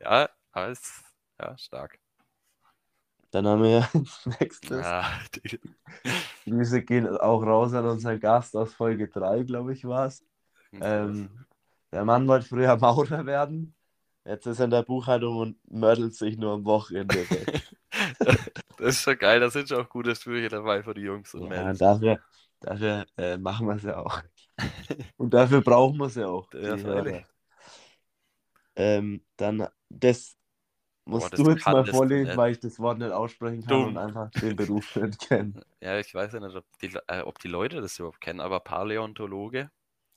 [0.00, 1.04] Ja, alles,
[1.38, 2.00] ja, stark.
[3.30, 4.70] Dann haben wir als nächstes.
[4.70, 5.04] Ja,
[5.44, 5.60] die-
[6.46, 10.24] Grüße gehen auch raus an unseren Gast aus Folge 3, glaube ich, war es.
[10.80, 11.28] Ähm,
[11.92, 13.74] der Mann wollte früher Maurer werden.
[14.24, 17.16] Jetzt ist er in der Buchhaltung und mördelt sich nur am Wochenende.
[18.78, 21.42] Das ist schon geil, da sind schon auch gute Sprüche dabei für die Jungs und
[21.44, 21.78] Ja, Mädels.
[21.78, 22.18] dafür,
[22.60, 24.22] dafür äh, machen wir es ja auch.
[25.16, 26.48] Und dafür brauchen wir es ja auch.
[26.52, 27.04] Ja.
[28.76, 30.37] Ähm, dann, das
[31.08, 33.86] musst das du jetzt mal vorlesen, weil ich das Wort nicht aussprechen kann Dumm.
[33.88, 35.62] und einfach den Beruf nicht kenne.
[35.80, 38.60] Ja, ich weiß ja nicht, ob die, äh, ob die Leute das überhaupt kennen, aber
[38.60, 39.70] Paläontologe,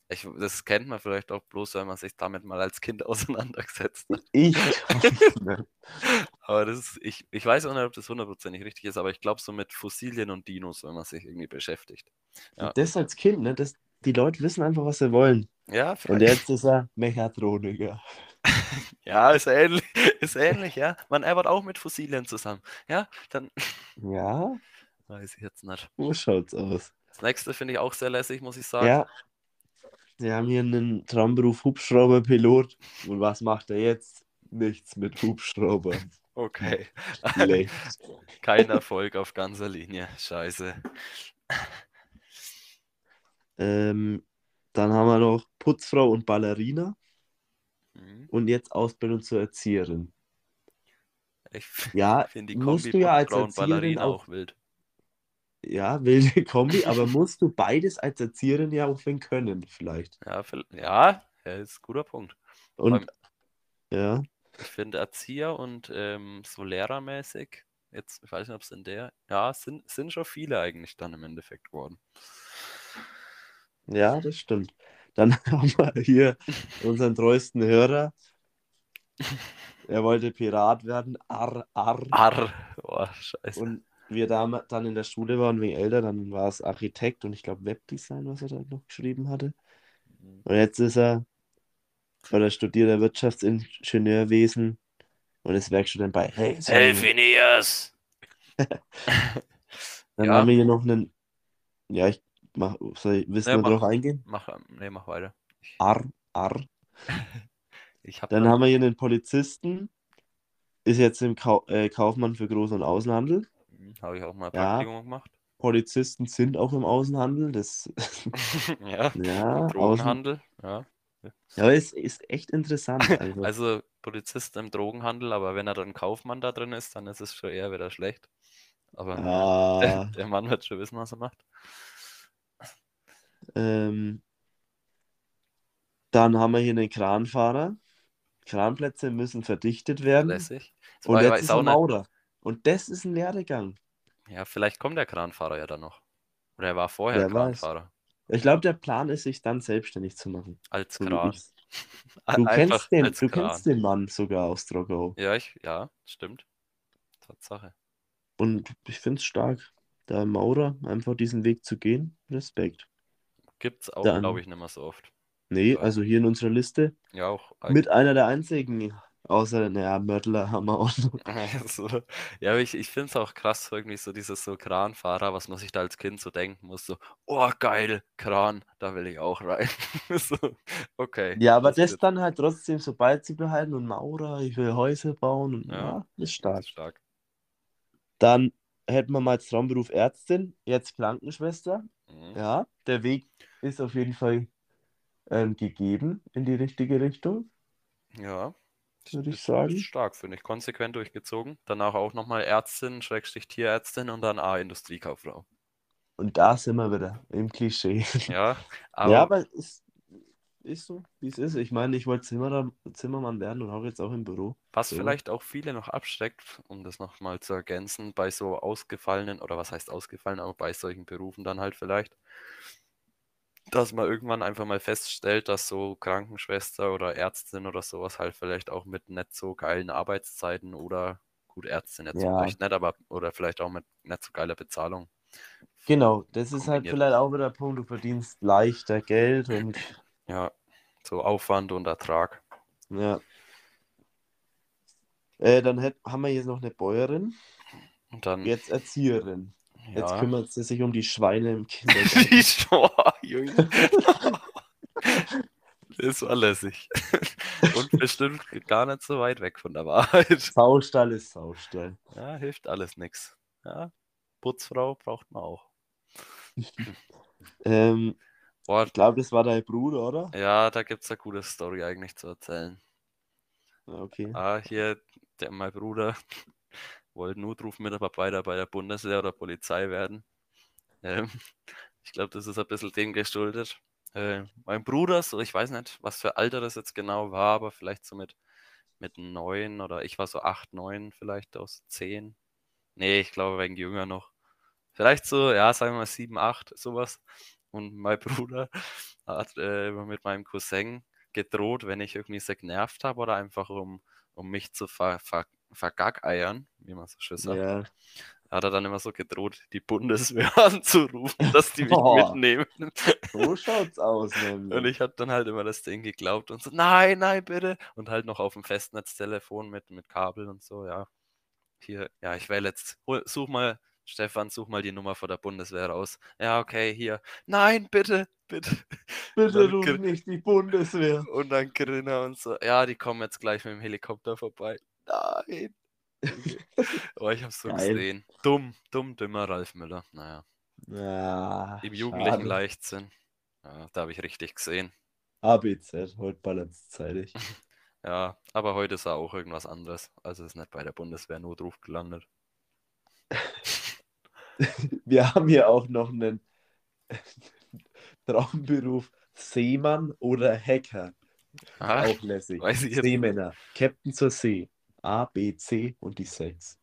[0.09, 4.07] ich, das kennt man vielleicht auch bloß, wenn man sich damit mal als Kind auseinandergesetzt
[4.11, 4.21] hat.
[4.33, 4.57] Ich.
[6.41, 9.21] Aber das ist, ich, ich weiß auch nicht, ob das hundertprozentig richtig ist, aber ich
[9.21, 12.11] glaube so mit Fossilien und Dinos, wenn man sich irgendwie beschäftigt.
[12.57, 12.73] Ja.
[12.73, 13.55] Das als Kind, ne?
[13.55, 13.73] Das,
[14.03, 15.47] die Leute wissen einfach, was sie wollen.
[15.67, 18.01] Ja, Und jetzt ist er Mechatroniker.
[19.03, 19.83] Ja, ist ähnlich,
[20.21, 20.95] ist ähnlich, ja.
[21.09, 22.61] Man arbeitet auch mit Fossilien zusammen.
[22.87, 23.49] Ja, dann
[23.97, 24.55] Ja,
[25.07, 25.89] weiß ich jetzt nicht.
[25.97, 26.93] so schaut's aus.
[27.09, 28.87] Das nächste finde ich auch sehr lässig, muss ich sagen.
[28.87, 29.07] Ja.
[30.17, 32.77] Wir haben hier einen Traumberuf Hubschrauberpilot.
[33.07, 34.23] Und was macht er jetzt?
[34.49, 36.11] Nichts mit Hubschraubern.
[36.35, 36.87] Okay.
[38.41, 40.07] Kein Erfolg auf ganzer Linie.
[40.17, 40.75] Scheiße.
[43.57, 44.23] ähm,
[44.73, 46.95] dann haben wir noch Putzfrau und Ballerina.
[47.93, 48.27] Mhm.
[48.31, 50.11] Und jetzt Ausbildung zur Erzieherin.
[51.51, 51.65] Ich
[51.95, 54.55] Ja, finde die Kombi ja als Putzfrau und Erzieherin Ballerina auch- auch wild.
[55.63, 60.19] ja, wilde Kombi, aber musst du beides als Erzieherin ja auch wenn können, vielleicht.
[60.25, 60.43] Ja,
[61.45, 62.35] ja, ist ein guter Punkt.
[62.77, 63.07] Und allem-
[63.91, 64.23] ja,
[64.59, 69.13] Ich finde Erzieher und ähm, so lehrermäßig, jetzt, ich weiß nicht, ob es in der,
[69.29, 71.99] ja, sind, sind schon viele eigentlich dann im Endeffekt geworden.
[73.93, 74.73] Ja, das stimmt.
[75.15, 76.37] Dann haben wir hier
[76.83, 78.13] unseren treuesten Hörer.
[79.87, 81.17] Er wollte Pirat werden.
[81.27, 81.99] Arr, arr.
[82.11, 83.61] Arr, oh, scheiße.
[83.61, 87.33] Und wir da dann in der Schule waren, wegen älter, dann war es Architekt und
[87.33, 89.53] ich glaube Webdesign, was er da noch geschrieben hatte.
[90.43, 91.25] Und jetzt ist er,
[92.29, 94.77] weil er studiert er Wirtschaftsingenieurwesen
[95.43, 96.57] und ist Werkstudent bei Hey.
[96.93, 97.91] Phineas!
[100.15, 100.33] Dann Ja.
[100.39, 101.13] haben wir hier noch einen,
[101.89, 102.23] ja, ich
[102.55, 104.23] mach, soll ich, willst du Ja, drauf eingehen?
[104.25, 105.33] Mach, ähm, nee, mach weiter.
[105.79, 106.61] Arr, arr.
[108.03, 109.89] ich hab Dann da- haben wir hier einen Polizisten,
[110.83, 113.47] ist jetzt im Kau äh, Kaufmann für Groß- und Außenhandel.
[113.77, 114.77] Hm, Habe ich auch mal Ja.
[114.77, 115.29] Praktikum gemacht.
[115.59, 117.51] Polizisten sind auch im Außenhandel.
[117.51, 117.91] Das,
[118.81, 119.11] ja.
[119.13, 120.85] ja, Außen, Drogenhandel, ja.
[121.55, 123.07] ja, es ist echt interessant.
[123.21, 127.21] Also, Also Polizist im Drogenhandel, aber wenn er dann Kaufmann da drin ist, dann ist
[127.21, 128.27] es schon eher wieder schlecht.
[128.95, 131.45] Aber der, ah, der Mann wird schon wissen, was er macht.
[133.55, 134.21] Ähm,
[136.11, 137.75] dann haben wir hier einen Kranfahrer.
[138.45, 140.27] Kranplätze müssen verdichtet werden.
[140.27, 140.73] Lässig.
[141.01, 142.07] Das Und jetzt ist nicht, Maurer.
[142.41, 143.77] Und das ist ein Lehrgang.
[144.27, 146.01] ja, vielleicht kommt der Kranfahrer ja dann noch.
[146.57, 147.71] Oder er war vorher Wer weiß.
[147.71, 147.91] Kranfahrer.
[148.27, 150.59] Ich glaube, der Plan ist, sich dann selbstständig zu machen.
[150.71, 151.21] Als So Kran.
[151.21, 151.53] ich's.
[152.33, 153.29] Du Einfach kennst den, du Kran.
[153.29, 155.17] kennst den Mann sogar aus Trockau.
[155.17, 156.45] Ja, ich, ja, stimmt.
[157.21, 157.73] Tatsache.
[158.37, 159.73] Und ich finde es stark,
[160.07, 162.17] da Maurer einfach diesen Weg zu gehen.
[162.29, 162.89] Respekt.
[163.61, 165.13] Gibt's auch, Dann- glaube ich, nicht mehr so oft.
[165.49, 165.79] Nee, Ja.
[165.79, 167.51] also hier in unserer Liste Ja, auch.
[167.69, 168.93] mit einer der einzigen,
[169.23, 171.19] außer, naja, Mörtler haben wir auch noch.
[171.69, 171.87] so.
[172.39, 175.57] Ja, aber ich, ich finde es auch krass, irgendwie so dieses so Kranfahrer, was man
[175.59, 176.95] sich da als Kind so denken muss, so,
[177.25, 179.69] oh geil, Kran, da will ich auch rein.
[180.09, 180.37] so,
[180.97, 181.35] okay.
[181.39, 185.53] Ja, aber das wird- dann halt trotzdem so beizubehalten und Maurer, ich will Häuser bauen
[185.55, 185.75] und Ja.
[185.77, 186.59] ja, ist das stark.
[186.61, 187.01] ist stark.
[188.19, 188.53] Dann
[188.87, 191.83] hätten wir mal als Traumberuf Ärztin, jetzt Krankenschwester.
[192.09, 192.33] Mhm.
[192.35, 193.27] Ja, der Weg
[193.61, 194.47] ist auf jeden Fall
[195.29, 197.49] ähm, gegeben in die richtige Richtung.
[198.17, 198.53] Ja.
[199.11, 199.77] Würde ich sagen.
[199.77, 200.43] Stark, finde ich.
[200.43, 201.57] Konsequent durchgezogen.
[201.65, 205.45] Danach auch nochmal Ärztin, Schrägstrich Tierärztin und dann A, Industriekauffrau.
[206.17, 208.05] Und da sind wir wieder im Klischee.
[208.27, 208.57] Ja,
[208.91, 209.83] aber, ja, aber es ist,
[210.63, 211.55] ist so, wie es ist.
[211.55, 214.55] Ich meine, ich wollte Zimmerer, Zimmermann werden und auch jetzt auch im Büro.
[214.71, 214.97] was so.
[214.97, 219.71] vielleicht auch viele noch abschreckt, um das nochmal zu ergänzen, bei so ausgefallenen, oder was
[219.71, 222.15] heißt ausgefallen, aber bei solchen Berufen dann halt vielleicht,
[223.71, 228.69] dass man irgendwann einfach mal feststellt, dass so Krankenschwester oder Ärztin oder sowas halt vielleicht
[228.69, 232.31] auch mit nicht so geilen Arbeitszeiten oder gut, Ärztin jetzt Ja.
[232.35, 235.09] vielleicht nicht, aber oder vielleicht auch mit nicht so geiler Bezahlung.
[235.85, 239.77] Genau, das ist halt vielleicht auch wieder der Punkt, du verdienst leichter Geld und
[240.27, 240.51] Ja,
[241.03, 242.41] so Aufwand und Ertrag.
[242.89, 243.21] ja.
[245.39, 247.41] Äh, dann hätt, haben wir jetzt noch eine Bäuerin,
[248.11, 249.53] Und dann, jetzt Erzieherin.
[249.93, 250.19] Jetzt Ja.
[250.19, 252.29] kümmert sie sich um die Schweine im Kindergarten.
[252.29, 253.69] Die Schor, Junge.
[255.97, 256.87] Das war lässig.
[257.75, 260.39] Und bestimmt gar nicht so weit weg von der Wahrheit.
[260.41, 261.97] Saustall ist Saustall.
[262.15, 263.35] Ja, hilft alles nichts.
[263.65, 263.91] Ja,
[264.41, 265.69] Putzfrau braucht man auch.
[267.65, 268.19] Ähm,
[268.67, 270.31] Boah, ich glaube, das war dein Bruder, oder?
[270.39, 272.79] ja, da gibt es eine gute Story eigentlich zu erzählen.
[273.87, 274.29] Okay.
[274.33, 275.01] Ah, hier,
[275.39, 276.15] der, mein Bruder
[277.21, 280.23] wollte Notrufmitarbeiter bei der Bundeswehr oder Polizei werden.
[281.03, 281.29] Ähm,
[282.03, 283.79] ich glaube, das ist ein bisschen dem geschuldet.
[284.15, 287.71] Äh, mein Bruder, so ich weiß nicht, was für Alter das jetzt genau war, aber
[287.71, 288.35] vielleicht so mit,
[288.99, 292.35] mit neun oder ich war so acht, neun, vielleicht aus zehn.
[292.95, 294.31] Nee, ich glaube, wegen jünger noch.
[294.93, 297.21] Vielleicht so, ja, sagen wir mal sieben, acht, sowas.
[297.71, 298.69] Und mein Bruder
[299.25, 301.03] hat äh, immer mit meinem Cousin
[301.33, 304.01] gedroht, wenn ich irgendwie so genervt habe oder einfach um,
[304.35, 307.83] um mich zu ver, ver, vergackeiern, wie man so schön sagt, Ja.
[308.49, 312.15] hat er dann immer so gedroht, die Bundeswehr anzurufen, dass die mich Oh.
[312.15, 312.65] mitnehmen.
[313.31, 314.77] So schaut's aus, nämlich.
[314.77, 317.77] Und ich habe dann halt immer das Ding geglaubt und so, nein, nein, bitte.
[317.95, 321.07] Und halt noch auf dem Festnetztelefon mit, mit Kabel und so, ja.
[321.83, 325.87] Hier, ja, ich wähle jetzt, such mal, Stefan, such mal die Nummer von der Bundeswehr
[325.89, 326.19] raus.
[326.39, 327.21] Ja, okay, hier.
[327.45, 328.75] Nein, bitte, bitte.
[329.35, 331.23] Bitte ruf nicht die Bundeswehr.
[331.31, 334.77] Und dann Grinner und so, ja, die kommen jetzt gleich mit dem Helikopter vorbei.
[335.07, 335.73] Nein.
[337.19, 337.77] Oh, ich hab's so Geil.
[337.93, 338.25] gesehen.
[338.43, 340.03] Dumm, dumm, dümmer Ralf Müller.
[340.11, 340.45] Naja,
[340.87, 342.47] Ja, im jugendlichen schade.
[342.47, 343.11] Leichtsinn.
[343.63, 344.93] Ja, da habe ich richtig gesehen.
[345.43, 347.33] ABZ, heute ballernszeitig.
[348.03, 350.11] Ja, aber heute ist er auch irgendwas anderes.
[350.23, 352.27] Also ist nicht bei der Bundeswehr Notruf gelandet.
[355.05, 356.39] Wir haben hier auch noch einen
[358.25, 361.13] Traumberuf Seemann oder Hacker.
[361.79, 362.61] Ah, Auch lässig.
[362.73, 363.53] Seemänner.
[363.75, 364.69] Captain zur See.
[365.03, 366.79] A, B, C und die 6.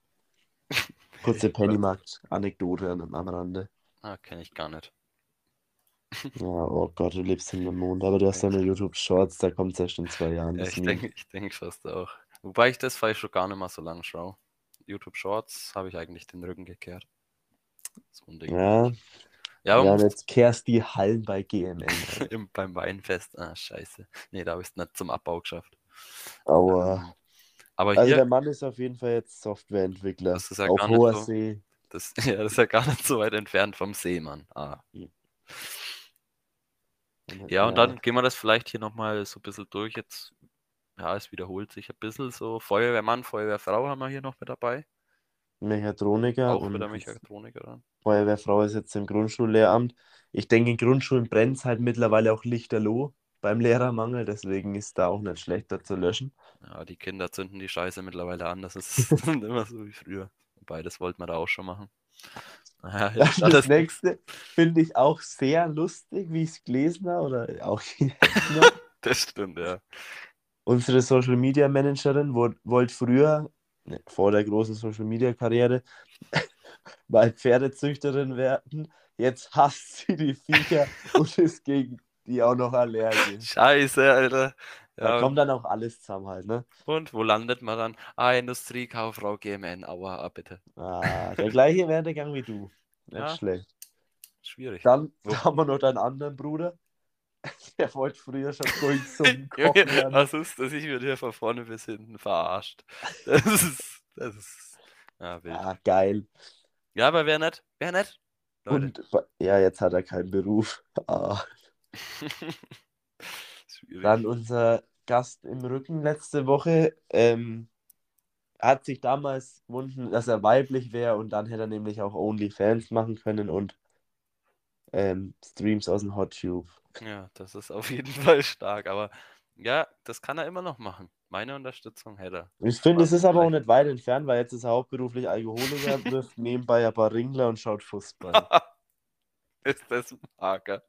[1.23, 3.69] Kurze Pennymarkt-Anekdote am am Rande.
[4.03, 4.93] ah, kenne ich gar nicht.
[6.41, 9.75] Ja, oh Gott, du lebst in dem Mond, aber du hast deine YouTube-Shorts, da kommt
[9.75, 10.59] es erst in zwei Jahren.
[10.59, 12.11] Ja, ich denke ich denk fast auch.
[12.43, 14.37] Wobei ich das vielleicht schon gar nicht mal so lange schaue.
[14.87, 17.07] YouTube Shorts habe ich eigentlich den Rücken gekehrt.
[18.11, 18.55] So ein Ding.
[18.55, 18.91] Ja,
[19.65, 21.87] Ja, ja, jetzt kehrst die Hallen bei GMN.
[22.31, 23.39] im, beim Weinfest.
[23.39, 24.09] Ah, scheiße.
[24.31, 25.77] Nee, da habe ich es nicht zum Abbau geschafft.
[26.47, 27.15] Aua.
[27.79, 30.33] Aber Also hier, der Mann ist auf jeden Fall jetzt Softwareentwickler.
[30.33, 31.63] Das ist ja auf gar nicht hoher so- See.
[31.91, 34.47] das, ja, das ist ja gar nicht so weit entfernt vom Seemann.
[34.53, 34.81] Ah.
[37.49, 39.95] Ja, und dann gehen wir das vielleicht hier nochmal so ein bisschen durch.
[39.95, 40.35] Jetzt,
[40.99, 42.59] ja, es wiederholt sich ein bisschen so.
[42.59, 44.85] Feuerwehrmann, Feuerwehrfrau haben wir hier noch mit dabei.
[45.61, 47.81] Mechatroniker auch und wieder Mechatroniker.
[48.03, 49.95] Feuerwehrfrau ist jetzt im Grundschullehramt.
[50.33, 55.09] Ich denke, in Grundschulen brennt es halt mittlerweile auch lichterloh beim Lehrermangel, deswegen ist da
[55.09, 56.33] auch nicht schlechter zu löschen.
[56.63, 58.63] Ja, die Kinder zünden die Scheiße mittlerweile an.
[58.63, 60.31] Das ist immer so wie früher.
[60.57, 61.89] Wobei, das wollten wir da auch schon machen.
[62.83, 67.27] Naja, Das, jetzt alles nächste finde ich auch sehr lustig, wie ich es gelesen habe,
[67.27, 67.83] oder auch.
[69.01, 69.81] Das stimmt, ja.
[70.65, 73.51] Unsere Social Media Managerin wo- wollte früher,
[73.85, 75.83] ne, vor der großen Social Media Karriere,
[77.09, 78.93] mal Pferdezüchterin werden.
[79.17, 81.99] Jetzt hasst sie die Viecher und ist gegen
[82.29, 83.53] die auch noch allergisch.
[83.53, 84.55] Scheiße, Alter.
[84.97, 86.65] Da Ja, kommt dann auch alles zusammen halt, ne?
[86.85, 87.97] und wo landet man dann?
[88.17, 89.85] Ah, Industriekauffrau GMN.
[89.85, 90.61] Aua, ah, bitte.
[90.77, 92.71] Ah, der gleiche Werdegang wie du.
[93.07, 93.29] Nicht Ja.
[93.37, 93.67] schlecht.
[94.43, 94.83] Schwierig.
[94.83, 96.77] Dann Wo- haben wir noch deinen anderen Bruder.
[97.79, 100.13] Der wollte früher schon durch zum Kochen Junge, lernen.
[100.15, 100.73] was ist das?
[100.73, 102.85] Ich werde hier von vorne bis hinten verarscht.
[103.25, 104.79] Das ist, das ist,
[105.21, 105.55] ja, wild.
[105.57, 106.27] Ah, geil.
[106.95, 107.63] Ja, aber wer nicht?
[107.79, 108.21] Wer nicht?
[108.65, 108.87] Leute.
[108.87, 109.11] Und
[109.41, 110.83] ja, jetzt hat er keinen Beruf.
[111.07, 111.43] Ah.
[114.03, 117.69] Dann unser Gast im Rücken letzte Woche ähm,
[118.61, 122.91] hat sich damals gewunden, dass er weiblich wäre und dann hätte er nämlich auch OnlyFans
[122.91, 123.79] machen können und
[124.93, 126.69] ähm, Streams aus dem HotTube.
[127.01, 128.87] Ja, das ist auf jeden Fall stark.
[128.87, 129.11] Aber
[129.55, 131.11] ja, das kann er immer noch machen.
[131.31, 134.65] Meine Unterstützung hätte Ich finde, es ist aber auch nicht weit entfernt, weil jetzt ist
[134.65, 138.49] er hauptberuflich Alkoholiker, wirft nebenbei ein paar Ringler und schaut Fußball.
[139.65, 140.83] ist das Marker.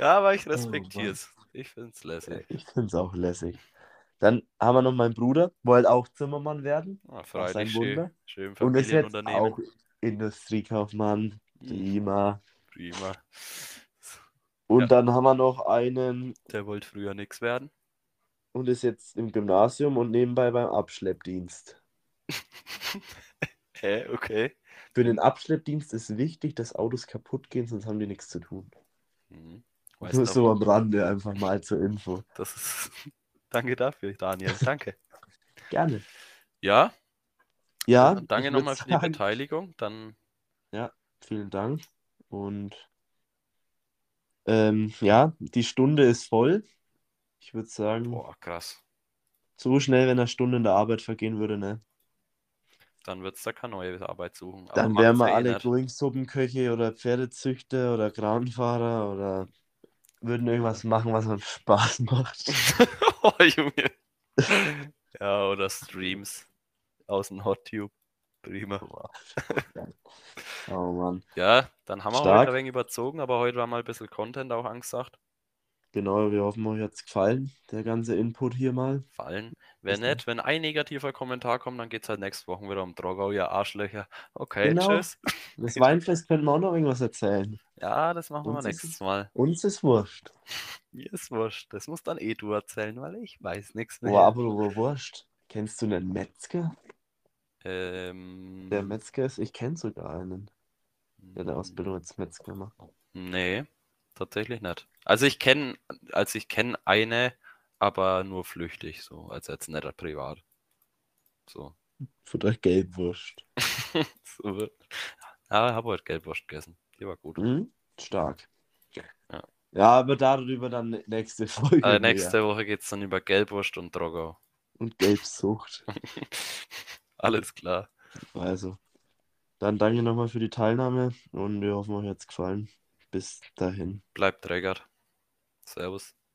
[0.00, 1.28] Ja, aber ich Oh respektiere es.
[1.52, 2.46] Ich finde es lässig.
[2.48, 3.58] Ich finde es auch lässig.
[4.18, 8.10] Dann haben wir noch meinen Bruder, wollte auch Zimmermann werden Ah, freilich schön, Wunder.
[8.26, 9.58] schön und ist jetzt auch
[10.00, 12.40] Industriekaufmann, Hm, prima.
[12.72, 13.12] Prima.
[14.68, 14.86] Und Ja.
[14.90, 17.70] dann haben wir noch einen Der wollte früher nichts werden.
[18.52, 21.82] und ist jetzt im Gymnasium und nebenbei beim Abschleppdienst.
[23.80, 24.54] Hä, okay.
[24.94, 28.70] Für den Abschleppdienst ist wichtig, dass Autos kaputt gehen, sonst haben die nichts zu tun.
[29.30, 29.62] Hm.
[30.00, 32.22] Weiß Nur so am Rande einfach mal zur Info.
[32.34, 32.90] Das ist.
[33.50, 34.54] Danke dafür, Daniel.
[34.64, 34.96] Danke.
[35.70, 36.00] Gerne.
[36.62, 36.92] Ja,
[37.86, 39.74] Ja, dann danke nochmal für die sagen, Beteiligung.
[39.76, 40.16] Dann
[40.72, 41.82] Ja, vielen Dank.
[42.28, 42.76] Und
[44.46, 46.64] ähm, ja, die Stunde ist voll.
[47.40, 48.78] Ich würde sagen, Boah, krass.
[49.56, 51.80] so schnell, wenn eine Stunde in der Arbeit vergehen würde, ne?
[53.04, 54.70] Dann wird's da keine neue Arbeit suchen.
[54.70, 55.62] Aber Dann wären wir eh alle nicht.
[55.62, 59.48] Going-Suppenköche oder Pferdezüchter oder Kranfahrer oder
[60.20, 62.44] würden irgendwas machen, was uns Spaß macht.
[63.22, 63.90] Oh, Junge.
[65.20, 66.46] Ja, oder Streams
[67.06, 67.92] aus dem HotTube.
[68.40, 68.78] Prima.
[68.78, 69.10] Boah.
[70.70, 71.22] Oh Mann.
[71.34, 72.38] Ja, dann haben wir Stark.
[72.38, 75.18] heute ein wenig überzogen, aber heute war mal ein bisschen Content auch angesagt.
[75.92, 79.02] Genau, wir hoffen, euch hat es gefallen, der ganze Input hier mal.
[79.10, 79.54] Fallen.
[79.82, 83.32] Wenn nicht, wenn ein negativer Kommentar kommt, dann geht's halt nächste Woche wieder um Drogau,
[83.32, 84.06] ihr Arschlöcher.
[84.34, 84.86] Okay, Genau.
[84.86, 85.18] tschüss.
[85.56, 87.58] Das Weinfest können wir auch noch irgendwas erzählen.
[87.76, 89.30] Ja, das machen wir Uns ist nächstes Mal.
[89.32, 90.32] Uns ist wurscht.
[90.92, 91.72] Mir ist wurscht.
[91.72, 94.12] Das muss dann eh du erzählen, weil ich weiß nichts mehr.
[94.12, 94.44] Boah, aber
[94.76, 95.26] wurscht.
[95.48, 96.76] Kennst du einen Metzger?
[97.64, 100.50] Ähm, Der Metzger ist, ich kenne sogar einen,
[101.18, 102.76] der eine Ausbildung als Metzger macht.
[103.12, 103.64] Nee,
[104.20, 104.88] tatsächlich nicht.
[105.04, 105.76] Also ich kenne,
[106.12, 107.34] also ich kenne eine,
[107.78, 110.42] aber nur flüchtig, so, als jetzt nicht privat.
[111.48, 111.74] So.
[112.24, 113.44] Für euch Gelbwurst.
[114.24, 114.68] so.
[115.50, 116.78] Ja, ich habe heute Gelbwurst gegessen.
[116.98, 117.38] Die war gut.
[117.38, 117.72] Mhm.
[117.98, 118.48] Stark.
[118.92, 119.42] Ja.
[119.72, 121.86] Ja, aber darüber dann nächste Folge.
[121.86, 122.00] Mehr.
[122.00, 124.38] nächste Woche geht es dann über Gelbwurst und Drogau.
[124.74, 125.84] Und Gelbsucht.
[127.18, 127.88] Alles klar.
[128.32, 128.78] Also,
[129.58, 132.68] dann danke nochmal für die Teilnahme und wir hoffen, euch hat es gefallen.
[133.12, 134.02] Bis dahin.
[134.14, 134.88] Bleibt trägert.
[135.66, 136.14] Servus.